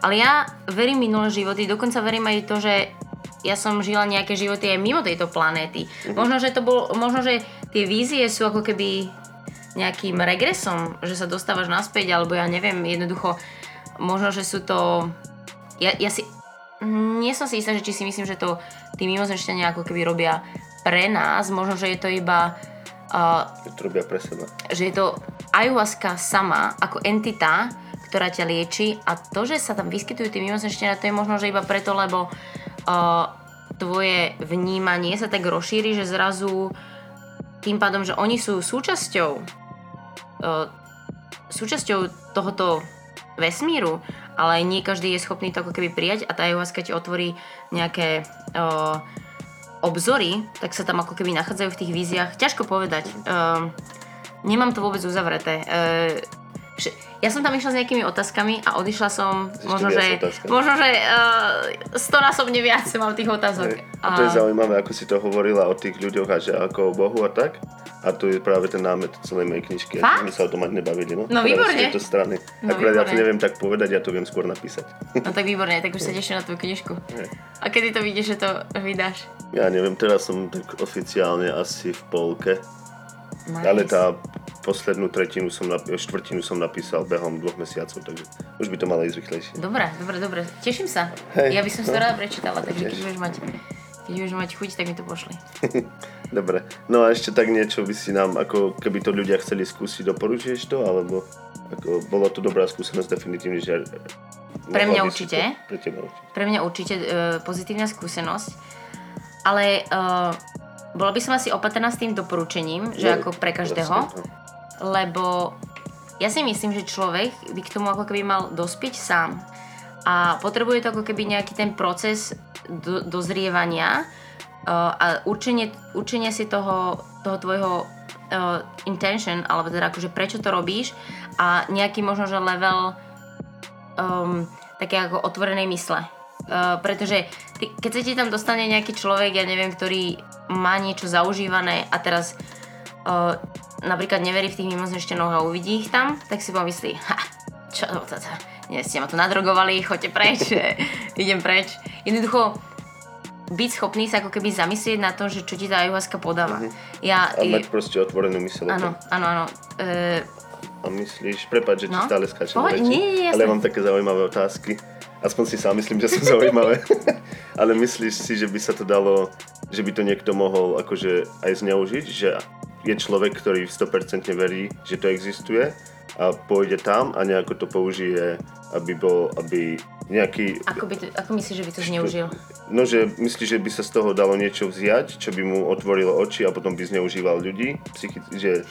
Ale 0.00 0.14
ja 0.16 0.48
verím 0.72 1.04
minulé 1.04 1.28
životy, 1.28 1.68
dokonca 1.68 2.00
verím 2.00 2.24
aj 2.26 2.48
to, 2.48 2.56
že 2.58 2.74
ja 3.44 3.54
som 3.54 3.78
žila 3.84 4.08
nejaké 4.08 4.34
životy 4.34 4.72
aj 4.72 4.82
mimo 4.82 5.04
tejto 5.04 5.30
planéty. 5.30 5.86
Možno, 6.16 6.42
že 6.42 6.50
to 6.50 6.64
bol, 6.64 6.90
možno, 6.98 7.22
že 7.22 7.44
tie 7.70 7.86
vízie 7.86 8.26
sú 8.26 8.48
ako 8.48 8.64
keby 8.64 9.06
nejakým 9.76 10.16
regresom, 10.16 10.96
že 11.04 11.14
sa 11.14 11.28
dostávaš 11.28 11.68
naspäť, 11.68 12.10
alebo 12.16 12.34
ja 12.34 12.48
neviem, 12.48 12.80
jednoducho, 12.82 13.36
možno, 14.00 14.32
že 14.32 14.42
sú 14.42 14.64
to... 14.64 15.12
Ja, 15.78 15.92
ja 16.00 16.08
si... 16.08 16.24
Nie 17.20 17.32
som 17.32 17.48
si 17.48 17.60
istá, 17.60 17.72
že 17.72 17.84
či 17.84 17.92
si 17.92 18.04
myslím, 18.04 18.28
že 18.28 18.40
to 18.40 18.60
tí 18.96 19.04
mimozemšťania 19.08 19.72
ako 19.72 19.84
keby 19.84 20.04
robia 20.04 20.44
pre 20.84 21.08
nás, 21.08 21.48
možno, 21.52 21.76
že 21.76 21.92
je 21.92 21.98
to 22.00 22.08
iba 22.08 22.56
uh, 23.12 23.46
to 23.76 23.80
robia 23.86 24.02
pre 24.02 24.18
seba. 24.18 24.46
že 24.70 24.90
je 24.90 24.94
to 24.94 25.14
ayahuasca 25.52 26.18
sama 26.18 26.74
ako 26.80 27.02
entita, 27.04 27.70
ktorá 28.10 28.30
ťa 28.30 28.44
lieči 28.46 28.96
a 29.02 29.18
to, 29.18 29.44
že 29.44 29.58
sa 29.58 29.74
tam 29.74 29.90
vyskytujú 29.90 30.30
tí 30.30 30.38
mimozemšťania, 30.40 30.98
to 30.98 31.10
je 31.10 31.14
možno, 31.14 31.36
že 31.36 31.50
iba 31.50 31.62
preto, 31.66 31.92
lebo 31.92 32.30
uh, 32.30 33.26
tvoje 33.76 34.32
vnímanie 34.40 35.18
sa 35.18 35.28
tak 35.28 35.44
rozšíri, 35.44 35.92
že 35.98 36.08
zrazu 36.08 36.72
tým 37.60 37.82
pádom, 37.82 38.06
že 38.06 38.14
oni 38.14 38.38
sú 38.38 38.62
súčasťou 38.62 39.30
uh, 40.42 40.66
súčasťou 41.50 42.32
tohoto 42.34 42.82
vesmíru, 43.36 44.00
ale 44.36 44.64
nie 44.64 44.84
každý 44.84 45.12
je 45.16 45.22
schopný 45.22 45.52
to 45.52 45.64
ako 45.64 45.72
keby 45.72 45.92
prijať 45.92 46.28
a 46.28 46.32
tá 46.36 46.48
ayahuasca 46.48 46.84
ti 46.84 46.92
otvorí 46.92 47.36
nejaké 47.72 48.24
uh, 48.54 49.00
obzory, 49.86 50.42
tak 50.58 50.74
sa 50.74 50.82
tam 50.82 50.98
ako 51.00 51.14
keby 51.14 51.30
nachádzajú 51.38 51.70
v 51.70 51.78
tých 51.78 51.92
víziách. 51.94 52.30
Ťažko 52.36 52.66
povedať. 52.66 53.06
Uh, 53.24 53.70
nemám 54.42 54.74
to 54.74 54.82
vôbec 54.82 55.00
uzavreté. 55.00 55.62
Uh, 55.64 56.18
ja 57.24 57.32
som 57.32 57.40
tam 57.40 57.56
išla 57.56 57.72
s 57.72 57.76
nejakými 57.80 58.04
otázkami 58.04 58.60
a 58.68 58.76
odišla 58.76 59.08
som 59.08 59.48
Ešte 59.48 59.64
možno, 59.64 59.88
že, 59.88 60.20
otázkami. 60.20 60.48
možno, 60.52 60.72
že 60.76 60.88
uh, 60.92 61.52
stonásobne 61.96 62.60
viac 62.60 62.84
mám 63.00 63.16
tých 63.16 63.32
otázok. 63.32 63.72
Hej. 63.72 63.80
A 64.04 64.20
to 64.20 64.28
je 64.28 64.36
zaujímavé, 64.36 64.74
ako 64.84 64.92
si 64.92 65.08
to 65.08 65.16
hovorila 65.16 65.64
o 65.72 65.74
tých 65.74 65.96
ľuďoch 65.96 66.28
a 66.28 66.36
že 66.36 66.52
ako 66.52 66.92
o 66.92 66.92
Bohu 66.92 67.24
a 67.24 67.32
tak. 67.32 67.56
A 68.06 68.14
tu 68.14 68.30
je 68.30 68.38
práve 68.38 68.70
ten 68.70 68.84
námet 68.84 69.10
celej 69.26 69.50
mojej 69.50 69.66
knižky. 69.66 69.98
Fakt? 69.98 70.22
My 70.22 70.30
sa 70.30 70.46
o 70.46 70.52
tom 70.52 70.62
ani 70.62 70.78
nebavili, 70.78 71.18
no. 71.18 71.26
No, 71.26 71.42
výborne. 71.42 71.90
Z 71.90 71.98
strany. 71.98 72.38
No, 72.62 72.76
Akurát 72.76 73.02
ja 73.02 73.02
to 73.02 73.18
neviem 73.18 73.40
tak 73.40 73.58
povedať, 73.58 73.96
ja 73.96 74.00
to 74.04 74.14
viem 74.14 74.22
skôr 74.22 74.46
napísať. 74.46 74.86
No 75.16 75.34
tak 75.34 75.42
výborne, 75.42 75.80
tak 75.82 75.90
už 75.90 76.04
sa 76.04 76.12
teším 76.14 76.38
na 76.38 76.46
tvoju 76.46 76.60
knižku. 76.60 76.92
Hej. 76.92 77.26
A 77.58 77.66
kedy 77.66 77.96
to 77.96 78.04
vidíš, 78.04 78.36
že 78.36 78.46
to 78.46 78.48
vydáš? 78.78 79.26
Ja 79.54 79.70
neviem, 79.70 79.94
teraz 79.94 80.26
som 80.26 80.50
tak 80.50 80.78
oficiálne 80.82 81.50
asi 81.52 81.94
v 81.94 82.02
polke, 82.10 82.54
Nice. 83.46 83.62
ale 83.62 83.86
tá 83.86 84.10
poslednú 84.66 85.06
tretinu 85.06 85.46
som, 85.54 85.70
nap- 85.70 85.86
štvrtinu 85.86 86.42
som 86.42 86.58
napísal 86.58 87.06
behom 87.06 87.38
dvoch 87.38 87.54
mesiacov, 87.54 88.02
takže 88.02 88.26
už 88.58 88.66
by 88.66 88.76
to 88.76 88.86
malo 88.90 89.06
ísť 89.06 89.22
rýchlejšie. 89.22 89.54
Dobre, 89.62 89.86
dobre, 90.02 90.18
dobre. 90.18 90.40
Teším 90.66 90.90
sa. 90.90 91.14
Hej, 91.38 91.54
ja 91.54 91.62
by 91.62 91.70
som 91.70 91.86
si 91.86 91.90
to 91.94 91.98
no. 91.98 92.02
rada 92.02 92.18
prečítala, 92.18 92.58
takže 92.58 92.90
keď 92.90 92.98
budeš 92.98 93.18
mať, 93.22 93.32
keď 94.10 94.12
budeš 94.18 94.34
mať 94.34 94.50
chuť, 94.58 94.68
tak 94.74 94.84
mi 94.90 94.94
to 94.98 95.04
pošli. 95.06 95.34
Dobre, 96.26 96.66
no 96.90 97.06
a 97.06 97.14
ešte 97.14 97.30
tak 97.30 97.46
niečo 97.54 97.86
by 97.86 97.94
si 97.94 98.10
nám, 98.10 98.34
ako 98.34 98.74
keby 98.82 98.98
to 98.98 99.14
ľudia 99.14 99.38
chceli 99.38 99.62
skúsiť, 99.62 100.10
doporučuješ 100.10 100.66
to, 100.66 100.82
alebo 100.82 101.22
ako, 101.70 102.02
bolo 102.10 102.26
to 102.26 102.42
dobrá 102.42 102.66
skúsenosť 102.66 103.14
definitívne, 103.14 103.62
že... 103.62 103.86
Pre 104.66 104.84
mňa 104.90 105.06
určite. 105.06 105.54
Pre 105.70 105.78
teba 105.78 106.02
určite. 106.02 106.26
Pre 106.34 106.44
mňa 106.50 106.58
určite 106.66 106.94
e, 106.98 107.04
pozitívna 107.46 107.86
skúsenosť, 107.86 108.48
ale 109.46 109.86
e, 109.86 110.02
bola 110.98 111.12
by 111.14 111.20
som 111.22 111.38
asi 111.38 111.54
opatrná 111.54 111.94
s 111.94 112.02
tým 112.02 112.18
doporučením, 112.18 112.90
že 112.98 113.14
ako 113.14 113.38
pre 113.38 113.54
každého, 113.54 114.10
lebo 114.82 115.54
ja 116.18 116.32
si 116.32 116.42
myslím, 116.42 116.74
že 116.74 116.88
človek 116.88 117.54
by 117.54 117.60
k 117.62 117.72
tomu 117.72 117.92
ako 117.92 118.08
keby 118.08 118.26
mal 118.26 118.50
dospieť 118.50 118.94
sám 118.98 119.38
a 120.08 120.40
potrebuje 120.40 120.82
to 120.82 120.90
ako 120.90 121.02
keby 121.04 121.28
nejaký 121.28 121.52
ten 121.52 121.76
proces 121.76 122.32
do, 122.66 123.04
dozrievania 123.04 124.08
uh, 124.64 124.92
a 124.96 125.06
určenie, 125.28 125.68
určenie 125.92 126.32
si 126.32 126.48
toho, 126.48 127.04
toho 127.20 127.36
tvojho 127.36 127.72
uh, 127.84 128.64
intention, 128.88 129.44
alebo 129.44 129.68
teda 129.68 129.92
akože 129.92 130.08
prečo 130.14 130.40
to 130.40 130.48
robíš 130.48 130.96
a 131.36 131.68
nejaký 131.68 132.00
možno, 132.00 132.24
že 132.24 132.40
level 132.40 132.96
um, 134.00 134.48
také 134.80 134.96
ako 134.96 135.20
otvorenej 135.20 135.68
mysle. 135.68 136.15
Uh, 136.46 136.78
pretože 136.78 137.26
ty, 137.58 137.74
keď 137.74 137.90
sa 137.90 138.02
ti 138.06 138.12
tam 138.14 138.28
dostane 138.30 138.70
nejaký 138.70 138.94
človek, 138.94 139.34
ja 139.34 139.42
neviem, 139.42 139.72
ktorý 139.72 140.20
má 140.52 140.78
niečo 140.78 141.10
zaužívané 141.10 141.90
a 141.90 141.96
teraz 141.98 142.38
uh, 143.02 143.34
napríklad 143.82 144.22
neverí 144.22 144.46
v 144.52 144.62
tých 144.62 144.70
mimozemšťanoch 144.70 145.32
a 145.42 145.44
uvidí 145.44 145.82
ich 145.82 145.90
tam, 145.90 146.20
tak 146.30 146.38
si 146.38 146.54
pomyslí, 146.54 146.94
ha, 146.94 147.18
čo 147.74 147.90
to, 147.90 147.98
to, 148.06 148.16
to, 148.22 148.30
nie 148.70 148.82
ste 148.86 149.02
ma 149.02 149.10
tu 149.10 149.18
nadrogovali, 149.18 149.82
choďte 149.82 150.10
preč, 150.14 150.40
idem 151.22 151.42
preč. 151.42 151.74
Jednoducho, 152.06 152.54
byť 153.50 153.70
schopný 153.70 154.10
sa 154.10 154.18
ako 154.22 154.30
keby 154.34 154.50
zamyslieť 154.50 154.98
na 154.98 155.14
to, 155.14 155.30
že 155.30 155.46
čo 155.46 155.54
ti 155.54 155.70
tá 155.70 155.86
ayahuasca 155.86 156.18
podáva. 156.18 156.62
Ja, 156.98 157.30
A 157.30 157.42
mať 157.46 157.70
proste 157.70 158.02
otvorenú 158.02 158.42
myseľ. 158.42 158.70
áno, 158.70 158.98
áno, 159.10 159.26
áno. 159.26 159.44
Uh, 159.78 160.22
A 160.82 160.88
myslíš, 160.88 161.50
prepáč, 161.50 161.86
že 161.86 161.88
ti 161.90 161.98
No. 161.98 162.06
stále 162.06 162.24
skáčem 162.26 162.56
Pohode, 162.56 162.78
do 162.78 162.86
reči, 162.86 162.90
nie, 162.90 163.26
ale 163.26 163.42
ja 163.42 163.48
mám 163.50 163.60
také 163.60 163.82
zaujímavé 163.82 164.20
otázky. 164.26 164.78
Aspoň 165.18 165.44
si 165.48 165.56
sám 165.58 165.74
myslím, 165.80 165.98
že 165.98 166.12
sú 166.12 166.20
zaujímavé. 166.22 166.84
ale 167.60 167.72
myslíš 167.74 168.14
si, 168.14 168.36
že 168.36 168.46
by 168.46 168.58
sa 168.60 168.76
to 168.76 168.84
dalo, 168.84 169.32
že 169.72 169.82
by 169.82 169.90
to 169.90 170.02
niekto 170.04 170.30
mohol 170.30 170.78
akože 170.78 171.26
aj 171.42 171.52
zneužiť, 171.64 172.04
že 172.06 172.38
je 172.86 172.94
človek, 172.94 173.34
ktorý 173.34 173.66
100% 173.66 174.30
verí, 174.38 174.70
že 174.86 174.96
to 174.96 175.10
existuje 175.10 175.74
a 176.16 176.32
pôjde 176.32 176.80
tam 176.80 177.12
a 177.18 177.26
nejako 177.26 177.58
to 177.58 177.66
použije, 177.66 178.38
aby 178.72 178.92
bol, 178.94 179.28
aby 179.36 179.76
nejaký... 180.06 180.62
Ako, 180.64 180.86
by 180.86 180.94
to, 180.96 181.06
ako 181.18 181.30
myslíš, 181.34 181.56
že 181.58 181.66
by 181.66 181.72
to 181.74 181.82
zneužil? 181.82 182.26
No, 182.70 182.86
že 182.86 183.10
myslíš, 183.18 183.58
že 183.58 183.62
by 183.62 183.70
sa 183.74 183.82
z 183.82 183.90
toho 183.90 184.14
dalo 184.14 184.38
niečo 184.38 184.70
vziať, 184.70 185.18
čo 185.18 185.34
by 185.34 185.42
mu 185.42 185.66
otvorilo 185.66 186.14
oči 186.14 186.46
a 186.46 186.54
potom 186.54 186.78
by 186.78 186.86
zneužíval 186.86 187.42
ľudí, 187.42 187.82
psychi- 187.98 188.22
že 188.38 188.62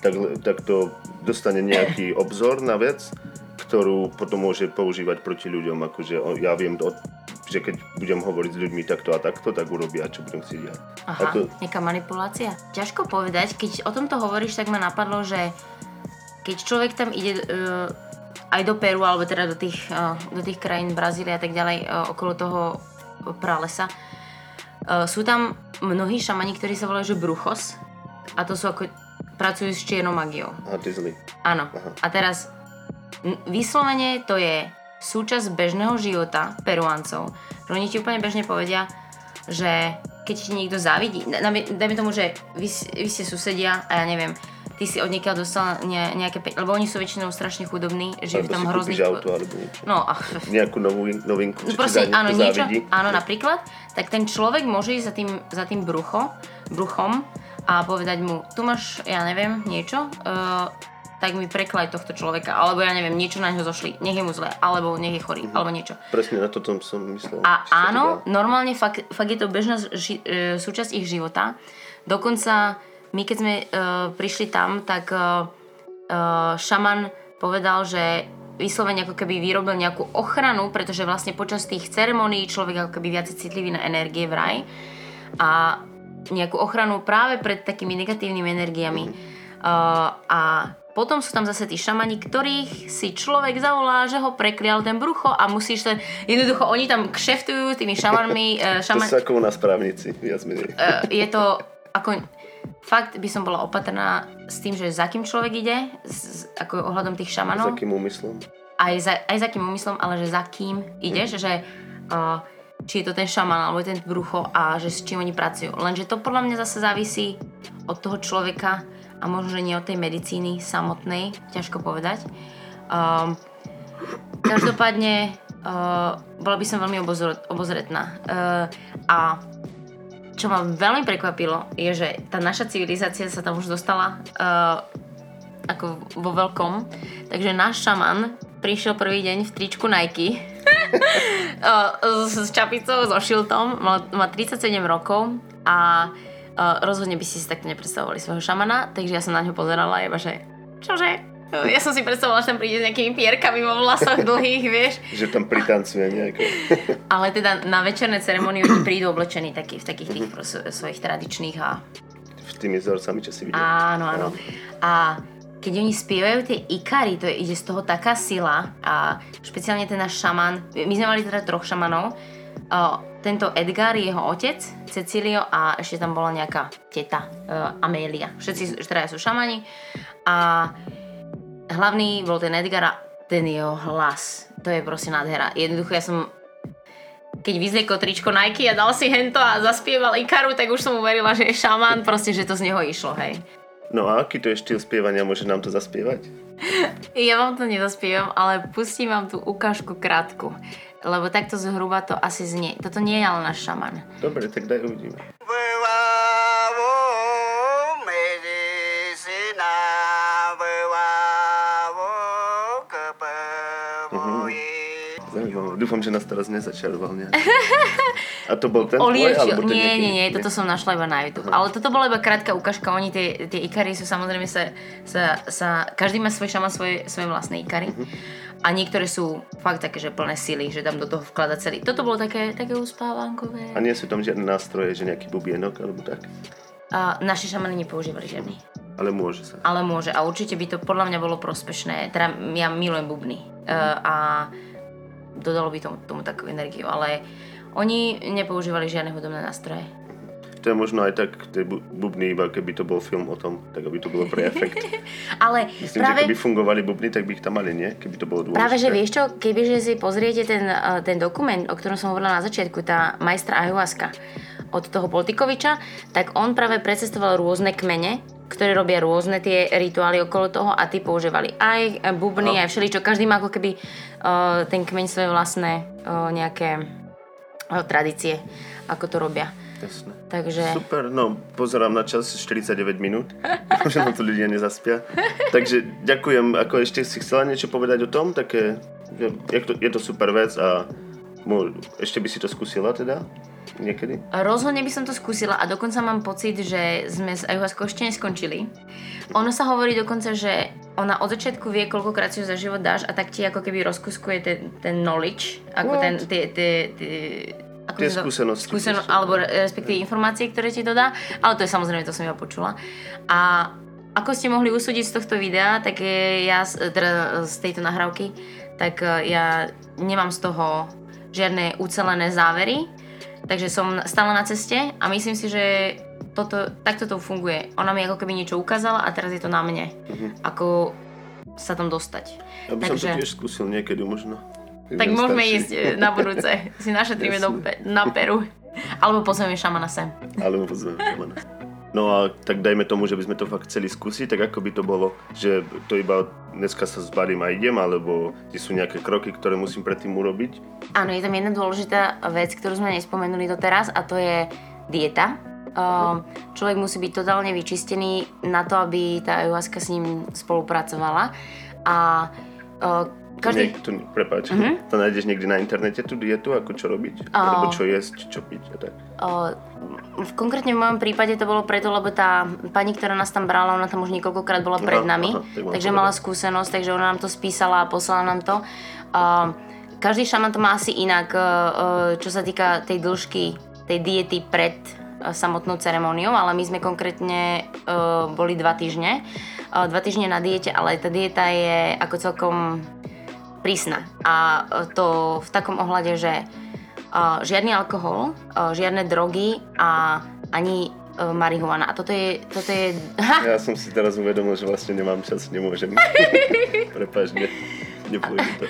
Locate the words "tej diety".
383.88-384.44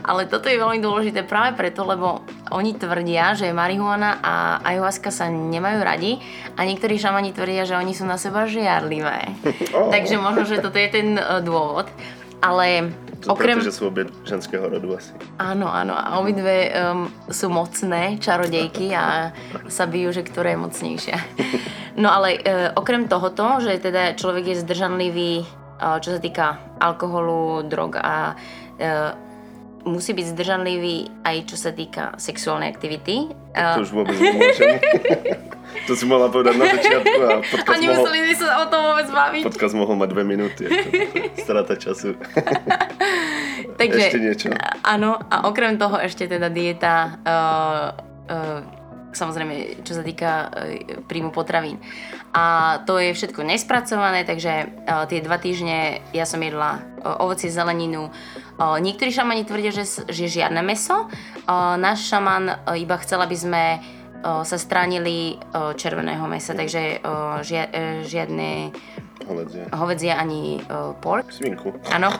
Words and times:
ale 0.00 0.24
toto 0.26 0.48
je 0.48 0.56
veľmi 0.56 0.80
dôležité 0.80 1.28
práve 1.28 1.54
preto, 1.60 1.84
lebo 1.84 2.24
oni 2.48 2.72
tvrdia, 2.72 3.36
že 3.36 3.52
marihuana 3.52 4.16
a 4.24 4.34
ayahuasca 4.64 5.12
sa 5.12 5.28
nemajú 5.28 5.78
radi 5.84 6.16
a 6.56 6.64
niektorí 6.64 6.96
šamani 6.96 7.36
tvrdia, 7.36 7.68
že 7.68 7.76
oni 7.76 7.92
sú 7.92 8.08
na 8.08 8.16
seba 8.16 8.48
žiarlivé. 8.48 9.28
Oh. 9.68 9.92
Takže 9.92 10.16
možno, 10.16 10.48
že 10.48 10.64
toto 10.64 10.80
je 10.80 10.88
ten 10.88 11.08
dôvod. 11.44 11.92
Ale 12.38 12.94
To 13.26 13.34
okrem... 13.34 13.58
preto, 13.58 13.70
že 13.70 13.74
sú 13.74 13.90
obie 13.90 14.06
ženského 14.22 14.62
rodu 14.62 14.94
asi. 14.94 15.10
Áno, 15.42 15.66
áno. 15.66 15.94
A 15.98 16.22
obidve 16.22 16.70
um, 16.70 17.10
sú 17.26 17.50
mocné 17.50 18.14
čarodejky 18.22 18.94
a 18.94 19.34
sa 19.66 19.90
bijú, 19.90 20.14
že 20.14 20.22
ktorá 20.22 20.54
je 20.54 20.62
mocnejšia. 20.62 21.18
No 21.98 22.14
ale 22.14 22.38
uh, 22.38 22.70
okrem 22.78 23.10
tohoto, 23.10 23.58
že 23.58 23.82
teda 23.82 24.14
človek 24.14 24.54
je 24.54 24.62
zdržanlivý, 24.62 25.42
uh, 25.82 25.98
čo 25.98 26.14
sa 26.14 26.22
týka 26.22 26.62
alkoholu, 26.78 27.66
drog 27.66 27.98
a 27.98 28.38
uh, 28.78 29.10
musí 29.82 30.14
byť 30.14 30.26
zdržanlivý 30.38 31.26
aj 31.26 31.36
čo 31.50 31.56
sa 31.58 31.74
týka 31.74 32.14
sexuálnej 32.22 32.70
aktivity. 32.70 33.34
To 33.34 33.82
Uh, 33.82 33.82
už 33.82 33.90
vôbec 33.90 34.14
nemôžem. 34.14 34.78
to 35.86 35.92
si 35.96 36.04
mohla 36.04 36.28
povedať 36.28 36.54
na 36.56 36.66
začiatku 36.68 37.20
a 37.24 37.30
podcast 37.52 37.80
mohol, 37.80 37.80
nemuseli 37.80 38.18
sme 38.28 38.34
sa 38.36 38.56
o 38.60 38.66
tom 38.68 38.80
vôbec 38.92 39.08
baviť. 39.08 39.42
podcast 39.48 39.74
mohol 39.76 39.94
mať 39.96 40.08
dve 40.12 40.24
minúty. 40.24 40.62
ako 40.68 41.42
Strata 41.44 41.74
času. 41.80 42.12
Takže, 43.80 44.00
Ešte 44.10 44.20
niečo? 44.20 44.48
Áno, 44.82 45.16
a 45.16 45.46
okrem 45.46 45.78
toho 45.78 45.98
ešte 46.02 46.26
teda 46.26 46.50
dieta, 46.50 47.18
uh, 47.22 47.86
uh, 48.26 48.60
samozrejme, 49.14 49.82
čo 49.86 49.94
sa 49.94 50.02
týka 50.02 50.50
uh, 50.50 50.50
príjmu 51.06 51.30
potravín. 51.30 51.78
A 52.34 52.78
to 52.84 52.98
je 52.98 53.14
všetko 53.14 53.46
nespracované, 53.46 54.26
takže 54.26 54.66
uh, 54.84 55.06
tie 55.06 55.22
dva 55.22 55.38
týždne 55.38 56.02
ja 56.10 56.26
som 56.26 56.42
jedla 56.42 56.82
uh, 57.02 57.22
ovocie, 57.22 57.50
zeleninu. 57.50 58.10
Niektorí 58.58 59.14
šamani 59.14 59.46
tvrdia, 59.46 59.70
že, 59.70 59.86
že 60.10 60.26
žiadne 60.26 60.66
meso. 60.66 61.06
Náš 61.78 62.10
šaman 62.10 62.66
iba 62.74 62.98
chcel, 62.98 63.22
aby 63.22 63.38
sme 63.38 63.62
sa 64.22 64.58
stránili 64.58 65.38
uh, 65.38 65.72
červeného 65.78 66.26
mesa, 66.26 66.50
takže 66.50 66.98
žia, 67.46 67.64
uh, 67.70 68.02
žiadne 68.02 68.74
Holedzie. 69.28 69.64
hovedzie 69.70 70.12
ani 70.14 70.58
pork. 70.98 71.30
Svinku. 71.30 71.76
Áno. 71.92 72.10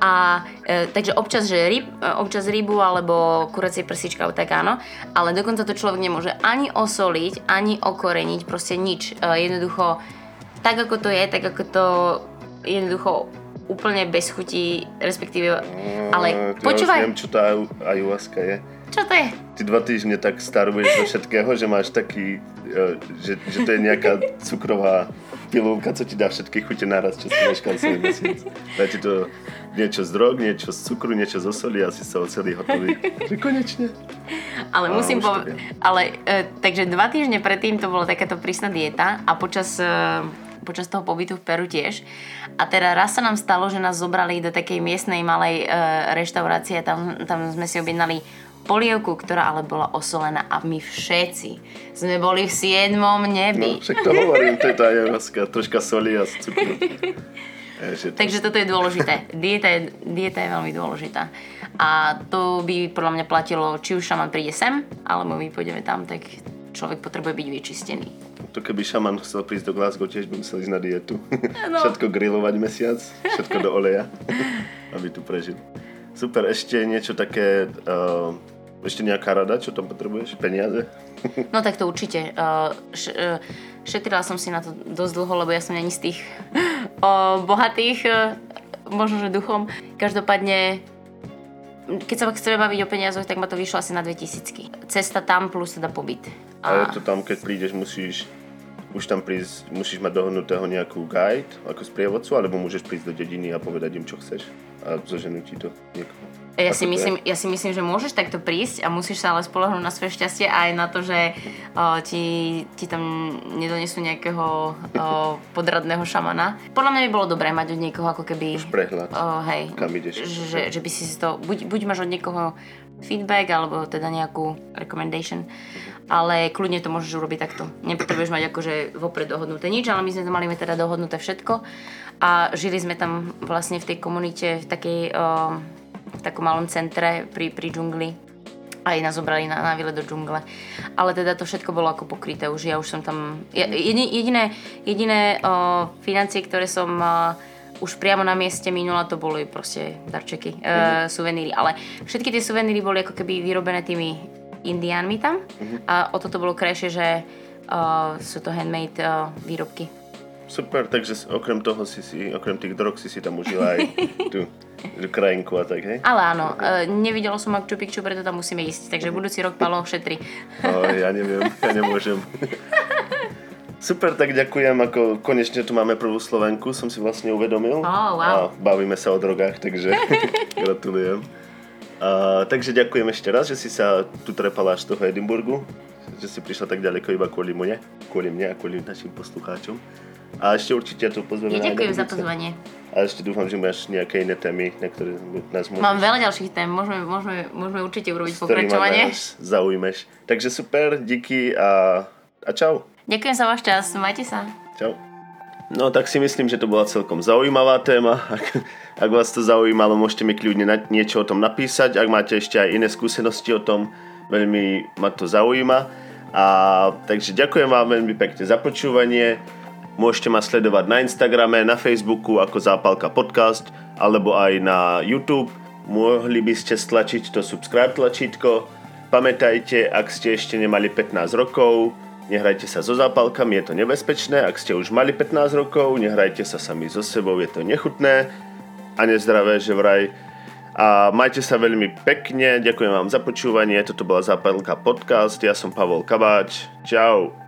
A 0.00 0.44
e, 0.68 0.86
takže 0.92 1.16
občas, 1.16 1.48
že 1.48 1.68
ryb, 1.68 1.86
e, 1.88 2.08
občas 2.20 2.44
rybu 2.44 2.76
alebo 2.80 3.48
kuracie 3.52 3.84
prsička, 3.84 4.28
tak 4.32 4.52
áno. 4.52 4.76
Ale 5.16 5.32
dokonca 5.32 5.64
to 5.64 5.72
človek 5.72 6.00
nemôže 6.00 6.32
ani 6.44 6.68
osoliť, 6.68 7.48
ani 7.48 7.80
okoreniť, 7.80 8.40
proste 8.44 8.76
nič. 8.76 9.16
E, 9.16 9.48
jednoducho, 9.48 10.00
tak 10.60 10.76
ako 10.76 11.00
to 11.00 11.08
je, 11.08 11.24
tak 11.28 11.42
ako 11.48 11.62
to 11.64 11.86
jednoducho 12.66 13.30
úplne 13.66 14.06
bez 14.06 14.30
chutí, 14.30 14.86
respektíve, 15.02 15.58
ale 16.14 16.54
Ja 16.54 16.62
počúvaj, 16.62 17.02
viem, 17.02 17.18
čo 17.18 17.26
tá 17.26 17.50
ayahuasca 17.82 18.38
je. 18.38 18.56
Čo 18.90 19.02
to 19.04 19.12
je? 19.14 19.28
Ty 19.56 19.62
dva 19.64 19.80
týždne 19.80 20.16
tak 20.20 20.38
staruješ 20.38 20.88
zo 21.00 21.04
všetkého, 21.08 21.50
že 21.56 21.66
máš 21.66 21.88
taký, 21.90 22.38
e, 22.68 23.00
že, 23.24 23.40
že 23.48 23.58
to 23.64 23.70
je 23.74 23.80
nejaká 23.80 24.20
cukrová 24.44 25.08
pilulka, 25.48 25.94
co 25.94 26.04
ti 26.04 26.18
dá 26.18 26.28
všetky 26.28 26.66
chute 26.66 26.86
naraz, 26.86 27.16
čo 27.16 27.30
si 27.30 27.38
meškal 27.46 27.78
celý 27.78 27.98
mesiac. 28.02 28.38
Dá 28.76 28.84
ti 28.90 28.98
to 28.98 29.30
niečo 29.78 30.02
z 30.02 30.10
drog, 30.10 30.40
niečo 30.40 30.74
z 30.74 30.78
cukru, 30.82 31.14
niečo 31.14 31.38
zo 31.38 31.52
soli 31.54 31.84
a 31.84 31.92
si 31.94 32.02
sa 32.02 32.24
celý 32.26 32.58
hotový. 32.58 32.98
Že 33.28 33.36
konečne. 33.38 33.86
Ale 34.74 34.90
musím 34.90 35.22
povedať, 35.22 35.56
ale 35.78 36.18
e, 36.26 36.48
takže 36.60 36.90
dva 36.90 37.06
týždne 37.12 37.38
predtým 37.38 37.78
to 37.78 37.92
bola 37.92 38.08
takáto 38.08 38.40
prísna 38.40 38.72
dieta 38.72 39.22
a 39.22 39.32
počas, 39.38 39.78
e, 39.78 39.86
počas 40.66 40.90
toho 40.90 41.06
pobytu 41.06 41.38
v 41.38 41.44
Peru 41.44 41.66
tiež. 41.70 42.02
A 42.56 42.64
teda 42.66 42.96
raz 42.96 43.14
sa 43.14 43.22
nám 43.22 43.36
stalo, 43.36 43.68
že 43.68 43.78
nás 43.78 44.00
zobrali 44.00 44.40
do 44.40 44.50
takej 44.50 44.80
miestnej 44.80 45.20
malej 45.20 45.64
e, 45.64 45.66
reštaurácie, 46.16 46.80
tam, 46.82 47.20
tam 47.28 47.52
sme 47.52 47.68
si 47.68 47.78
objednali 47.78 48.24
polievku, 48.66 49.14
ktorá 49.14 49.48
ale 49.48 49.62
bola 49.62 49.88
osolená 49.90 50.44
a 50.46 50.60
my 50.60 50.76
všetci 50.76 51.50
sme 51.94 52.18
boli 52.18 52.44
v 52.44 52.52
siedmom 52.52 53.22
No, 53.22 53.30
nebi. 53.30 53.78
však 53.78 54.02
to 54.02 54.10
hovorím, 54.10 54.58
to 54.58 54.66
je 54.66 54.74
tá 54.74 54.84
ayahuasca, 54.86 55.46
troška 55.46 55.78
soli 55.80 56.14
a 56.14 56.26
cukru. 56.26 56.74
E, 57.76 57.92
to- 57.92 58.16
Takže 58.16 58.40
toto 58.40 58.56
je 58.56 58.64
dôležité. 58.64 59.28
Dieta 59.36 59.68
je, 59.68 59.92
dieta 60.00 60.40
je 60.40 60.48
veľmi 60.48 60.72
dôležitá. 60.72 61.28
A 61.76 62.16
to 62.24 62.64
by 62.64 62.88
podľa 62.88 63.12
mňa 63.12 63.24
platilo, 63.28 63.76
či 63.76 63.92
už 63.92 64.00
šaman 64.00 64.32
príde 64.32 64.48
sem, 64.48 64.80
alebo 65.04 65.36
my 65.36 65.52
pôjdeme 65.52 65.84
tam, 65.84 66.08
tak 66.08 66.24
človek 66.72 67.04
potrebuje 67.04 67.36
byť 67.36 67.48
vyčistený. 67.52 68.08
To 68.56 68.64
keby 68.64 68.80
šaman 68.80 69.20
chcel 69.20 69.44
prísť 69.44 69.68
do 69.68 69.76
Glasgow, 69.76 70.08
tiež 70.08 70.24
by 70.24 70.40
musel 70.40 70.64
ísť 70.64 70.72
na 70.72 70.80
dietu. 70.80 71.20
No. 71.68 71.84
Všetko 71.84 72.08
grilovať 72.08 72.54
mesiac, 72.56 72.96
všetko 72.96 73.56
do 73.60 73.68
oleja, 73.68 74.08
aby 74.96 75.12
tu 75.12 75.20
prežil. 75.20 75.60
Super, 76.16 76.48
ešte 76.48 76.80
niečo 76.80 77.12
také, 77.12 77.68
uh, 77.68 78.32
ešte 78.86 79.02
nejaká 79.02 79.34
rada, 79.34 79.58
čo 79.58 79.74
tam 79.74 79.90
potrebuješ? 79.90 80.38
Peniaze? 80.38 80.86
No 81.50 81.60
tak 81.60 81.76
to 81.76 81.90
určite. 81.90 82.32
Š, 82.94 83.10
uh, 83.10 83.42
šetrila 83.82 84.22
som 84.22 84.38
si 84.38 84.54
na 84.54 84.62
to 84.62 84.72
dosť 84.72 85.12
dlho, 85.18 85.34
lebo 85.42 85.50
ja 85.50 85.60
som 85.60 85.74
není 85.74 85.90
z 85.90 86.10
tých 86.10 86.18
bohatých, 87.50 87.98
uh, 88.06 88.38
možno 88.88 89.18
že 89.20 89.34
duchom. 89.34 89.66
Každopádne, 89.98 90.80
keď 92.06 92.16
sa 92.16 92.30
chceme 92.30 92.62
baviť 92.62 92.78
o 92.86 92.90
peniazoch, 92.90 93.26
tak 93.26 93.42
ma 93.42 93.50
to 93.50 93.58
vyšlo 93.58 93.82
asi 93.82 93.90
na 93.90 94.06
2000. 94.06 94.86
Cesta 94.86 95.18
tam 95.20 95.50
plus 95.50 95.74
teda 95.74 95.90
pobyt. 95.90 96.22
A 96.62 96.86
je 96.86 96.98
to 96.98 97.00
tam, 97.02 97.22
keď 97.22 97.38
prídeš, 97.42 97.72
musíš 97.74 98.26
už 98.96 99.04
tam 99.04 99.20
prísť, 99.20 99.68
musíš 99.74 100.00
mať 100.00 100.12
dohodnutého 100.14 100.64
nejakú 100.64 101.04
guide 101.04 101.50
ako 101.68 101.84
sprievodcu, 101.84 102.32
alebo 102.32 102.56
môžeš 102.56 102.86
prísť 102.86 103.12
do 103.12 103.14
dediny 103.14 103.52
a 103.52 103.60
povedať 103.60 103.98
im, 104.00 104.08
čo 104.08 104.16
chceš 104.16 104.48
a 104.86 104.96
zoženú 105.02 105.42
ti 105.42 105.58
to 105.58 105.68
niekoho. 105.92 106.45
Ja 106.56 106.72
si, 106.72 106.88
myslím, 106.88 107.20
ja 107.20 107.36
si 107.36 107.44
myslím, 107.52 107.76
že 107.76 107.84
môžeš 107.84 108.16
takto 108.16 108.40
prísť 108.40 108.80
a 108.80 108.88
musíš 108.88 109.20
sa 109.20 109.36
ale 109.36 109.44
spolahnúť 109.44 109.84
na 109.84 109.92
svoje 109.92 110.16
šťastie 110.16 110.48
aj 110.48 110.72
na 110.72 110.88
to, 110.88 111.04
že 111.04 111.36
uh, 111.76 112.00
ti, 112.00 112.64
ti 112.80 112.88
tam 112.88 113.36
nedonesú 113.60 114.00
nejakého 114.00 114.72
uh, 114.72 115.36
podradného 115.52 116.00
šamana. 116.08 116.56
Podľa 116.72 116.90
mňa 116.96 117.00
by 117.04 117.10
bolo 117.12 117.26
dobré 117.28 117.52
mať 117.52 117.76
od 117.76 117.80
niekoho 117.84 118.08
ako 118.08 118.24
keby... 118.24 118.56
Už 118.56 118.72
prehľad. 118.72 119.12
Uh, 119.12 119.44
hej, 119.52 119.62
Kam 119.76 119.92
ideš. 119.92 120.24
Že, 120.24 120.72
že 120.72 120.80
by 120.80 120.88
si 120.88 121.04
si 121.04 121.20
to... 121.20 121.36
Buď, 121.36 121.68
buď 121.68 121.80
máš 121.84 122.08
od 122.08 122.10
niekoho 122.10 122.56
feedback, 123.04 123.52
alebo 123.52 123.84
teda 123.84 124.08
nejakú 124.08 124.56
recommendation, 124.72 125.44
ale 126.08 126.48
kľudne 126.48 126.80
to 126.80 126.88
môžeš 126.88 127.20
urobiť 127.20 127.38
takto. 127.44 127.68
Nepotrebuješ 127.84 128.32
mať 128.32 128.48
akože 128.48 128.74
vopred 128.96 129.28
dohodnuté 129.28 129.68
nič, 129.68 129.84
ale 129.92 130.00
my 130.00 130.08
sme 130.08 130.24
to 130.24 130.32
mali 130.32 130.48
teda 130.56 130.72
dohodnuté 130.72 131.20
všetko 131.20 131.60
a 132.24 132.48
žili 132.56 132.80
sme 132.80 132.96
tam 132.96 133.36
vlastne 133.44 133.76
v 133.76 133.92
tej 133.92 133.96
komunite, 134.00 134.64
v 134.64 134.66
takej... 134.66 135.00
Uh, 135.12 135.75
v 136.06 136.20
takom 136.22 136.46
malom 136.46 136.70
centre 136.70 137.26
pri, 137.26 137.50
pri 137.50 137.68
džungli. 137.74 138.08
Aj 138.86 138.94
nás 139.02 139.18
zobrali 139.18 139.50
na, 139.50 139.58
na 139.58 139.74
výlet 139.74 139.98
do 139.98 140.06
džungle. 140.06 140.46
Ale 140.94 141.10
teda 141.10 141.34
to 141.34 141.42
všetko 141.42 141.74
bolo 141.74 141.90
ako 141.90 142.06
pokryté 142.06 142.46
už. 142.46 142.70
Ja 142.70 142.78
už 142.78 142.86
som 142.86 143.00
tam... 143.02 143.42
Jediné 143.50 144.54
jediné, 144.86 145.42
uh, 145.42 145.90
financie, 146.06 146.38
ktoré 146.46 146.70
som 146.70 146.94
uh, 147.02 147.34
už 147.82 147.98
priamo 147.98 148.22
na 148.22 148.38
mieste 148.38 148.70
minula, 148.70 149.10
to 149.10 149.18
boli 149.18 149.42
proste 149.42 149.98
darčeky, 150.06 150.62
uh, 150.62 151.10
suveníry. 151.10 151.50
Ale 151.50 151.74
všetky 152.06 152.30
tie 152.30 152.38
suveníry 152.38 152.78
boli 152.78 153.02
ako 153.02 153.18
keby 153.18 153.42
vyrobené 153.42 153.82
tými 153.82 154.14
indiánmi 154.62 155.18
tam. 155.18 155.42
A 155.90 156.14
o 156.14 156.22
toto 156.22 156.38
bolo 156.38 156.54
krajšie, 156.54 156.88
že 156.90 157.06
uh, 157.66 158.14
sú 158.22 158.38
to 158.38 158.54
handmade 158.54 158.98
uh, 159.02 159.34
výrobky. 159.42 159.90
Super, 160.46 160.86
takže 160.86 161.26
okrem 161.26 161.58
toho 161.58 161.82
si 161.82 162.06
si, 162.06 162.30
okrem 162.30 162.54
tých 162.54 162.78
drog 162.78 163.02
si 163.02 163.10
si 163.10 163.18
tam 163.18 163.42
užila 163.42 163.74
aj 163.74 163.78
tú 164.32 164.46
krajinku 165.08 165.56
a 165.58 165.64
tak, 165.64 165.80
hej? 165.82 165.98
Ale 166.04 166.22
áno, 166.36 166.56
uh, 166.56 166.84
nevidela 166.88 167.36
som 167.40 167.52
Machu 167.52 167.76
Picchu, 167.76 168.00
preto 168.00 168.24
tam 168.24 168.38
musíme 168.40 168.64
ísť. 168.64 168.92
Takže 168.92 169.14
budúci 169.14 169.40
rok 169.40 169.56
Palo 169.56 169.80
šetri. 169.84 170.20
O, 170.64 170.84
ja 170.92 171.10
neviem, 171.12 171.44
ja 171.44 171.72
nemôžem. 171.72 172.20
Super, 173.76 174.16
tak 174.16 174.32
ďakujem, 174.32 174.74
ako 174.82 175.00
konečne 175.20 175.62
tu 175.62 175.76
máme 175.76 175.94
prvú 176.00 176.16
Slovenku, 176.16 176.72
som 176.72 176.88
si 176.88 176.98
vlastne 176.98 177.30
uvedomil. 177.30 177.84
Oh, 177.84 178.18
wow. 178.18 178.24
A 178.24 178.30
bavíme 178.56 178.96
sa 178.96 179.12
o 179.12 179.20
drogách, 179.20 179.60
takže 179.60 179.92
gratulujem. 180.64 181.22
A, 182.00 182.42
takže 182.48 182.72
ďakujem 182.72 183.08
ešte 183.12 183.28
raz, 183.30 183.46
že 183.46 183.56
si 183.56 183.68
sa 183.68 184.08
tu 184.24 184.32
trepala 184.32 184.74
až 184.74 184.88
z 184.88 184.96
toho 184.96 185.02
Edinburgu, 185.06 185.62
že 186.18 186.26
si 186.26 186.40
prišla 186.40 186.66
tak 186.66 186.80
ďaleko 186.80 187.14
iba 187.14 187.28
kvôli 187.28 187.52
mne, 187.52 187.76
kvôli 188.08 188.32
mne 188.32 188.52
a 188.52 188.58
kvôli 188.58 188.80
našim 188.80 189.12
poslucháčom. 189.12 189.76
A 190.36 190.56
ešte 190.56 190.76
určite 190.76 191.08
tu 191.08 191.24
pozveme 191.24 191.56
Ja 191.56 191.72
ďakujem 191.72 191.92
za 191.96 192.04
pozvanie. 192.04 192.52
A 192.96 193.04
ešte 193.04 193.20
dúfam, 193.20 193.44
že 193.44 193.60
máš 193.60 193.92
nejaké 193.92 194.24
iné 194.24 194.36
témy, 194.36 194.72
na 194.80 194.88
ktoré 194.88 195.20
nás 195.52 195.68
môžeš 195.68 195.84
Mám 195.84 196.00
veľa 196.00 196.18
ďalších 196.28 196.50
tém, 196.52 196.68
môžeme, 196.68 197.04
môžeme, 197.04 197.44
môžeme 197.52 197.80
určite 197.84 198.08
urobiť 198.08 198.34
pokračovanie. 198.40 199.12
nás 199.12 199.36
zaujmeš. 199.36 200.08
Takže 200.24 200.48
super, 200.48 200.96
díky 201.04 201.52
a, 201.52 202.04
a 202.40 202.50
čau. 202.56 202.88
Ďakujem 203.04 203.34
za 203.36 203.44
váš 203.44 203.60
čas, 203.60 203.92
majte 204.00 204.24
sa. 204.24 204.48
Čau. 204.80 204.96
No 205.66 205.90
tak 205.90 206.06
si 206.06 206.22
myslím, 206.22 206.46
že 206.46 206.62
to 206.62 206.70
bola 206.70 206.86
celkom 206.86 207.20
zaujímavá 207.20 207.82
téma. 207.82 208.22
Ak, 208.36 208.44
ak 208.96 209.10
vás 209.10 209.34
to 209.34 209.42
zaujímalo, 209.42 209.98
môžete 209.98 210.22
mi 210.22 210.32
kľudne 210.32 210.64
na, 210.64 210.78
niečo 210.88 211.20
o 211.20 211.28
tom 211.28 211.42
napísať. 211.42 211.98
Ak 211.98 212.08
máte 212.08 212.38
ešte 212.38 212.56
aj 212.56 212.70
iné 212.70 212.88
skúsenosti 212.88 213.50
o 213.52 213.60
tom, 213.60 213.90
veľmi 214.30 214.94
ma 214.96 215.10
to 215.10 215.26
zaujíma. 215.26 215.78
A, 216.32 216.44
takže 217.10 217.34
ďakujem 217.34 217.68
vám 217.68 217.92
veľmi 217.92 218.14
pekne 218.14 218.46
za 218.46 218.56
počúvanie. 218.56 219.42
Môžete 219.96 220.28
ma 220.28 220.44
sledovať 220.44 220.84
na 220.92 221.00
Instagrame, 221.00 221.64
na 221.64 221.80
Facebooku 221.80 222.36
ako 222.36 222.60
Zápalka 222.60 223.08
podcast, 223.08 223.72
alebo 223.96 224.36
aj 224.36 224.60
na 224.60 225.00
YouTube. 225.00 225.48
Mohli 225.88 226.44
by 226.44 226.52
ste 226.52 226.76
stlačiť 226.76 227.32
to 227.32 227.40
subscribe 227.40 227.96
tlačítko. 227.96 228.68
Pamätajte, 229.08 229.88
ak 229.88 230.12
ste 230.12 230.36
ešte 230.36 230.60
nemali 230.60 230.92
15 230.92 231.32
rokov, 231.40 231.96
nehrajte 232.28 232.68
sa 232.68 232.84
so 232.84 232.92
zápalkami, 232.92 233.56
je 233.62 233.72
to 233.72 233.74
nebezpečné. 233.78 234.44
Ak 234.44 234.60
ste 234.60 234.76
už 234.76 234.92
mali 234.92 235.16
15 235.16 235.56
rokov, 235.56 235.96
nehrajte 235.96 236.44
sa 236.44 236.60
sami 236.60 236.92
so 236.92 237.00
sebou, 237.00 237.40
je 237.40 237.48
to 237.48 237.64
nechutné 237.64 238.28
a 238.98 239.02
nezdravé, 239.08 239.56
že 239.64 239.72
vraj. 239.72 240.12
A 240.76 241.08
majte 241.08 241.40
sa 241.40 241.56
veľmi 241.56 242.04
pekne, 242.04 242.60
ďakujem 242.60 242.92
vám 242.92 243.08
za 243.08 243.16
počúvanie, 243.16 243.80
toto 243.80 244.04
bola 244.04 244.20
Zápalka 244.20 244.76
podcast, 244.76 245.40
ja 245.40 245.56
som 245.56 245.72
Pavol 245.72 246.04
Kabáč, 246.04 246.68
čau. 246.84 247.45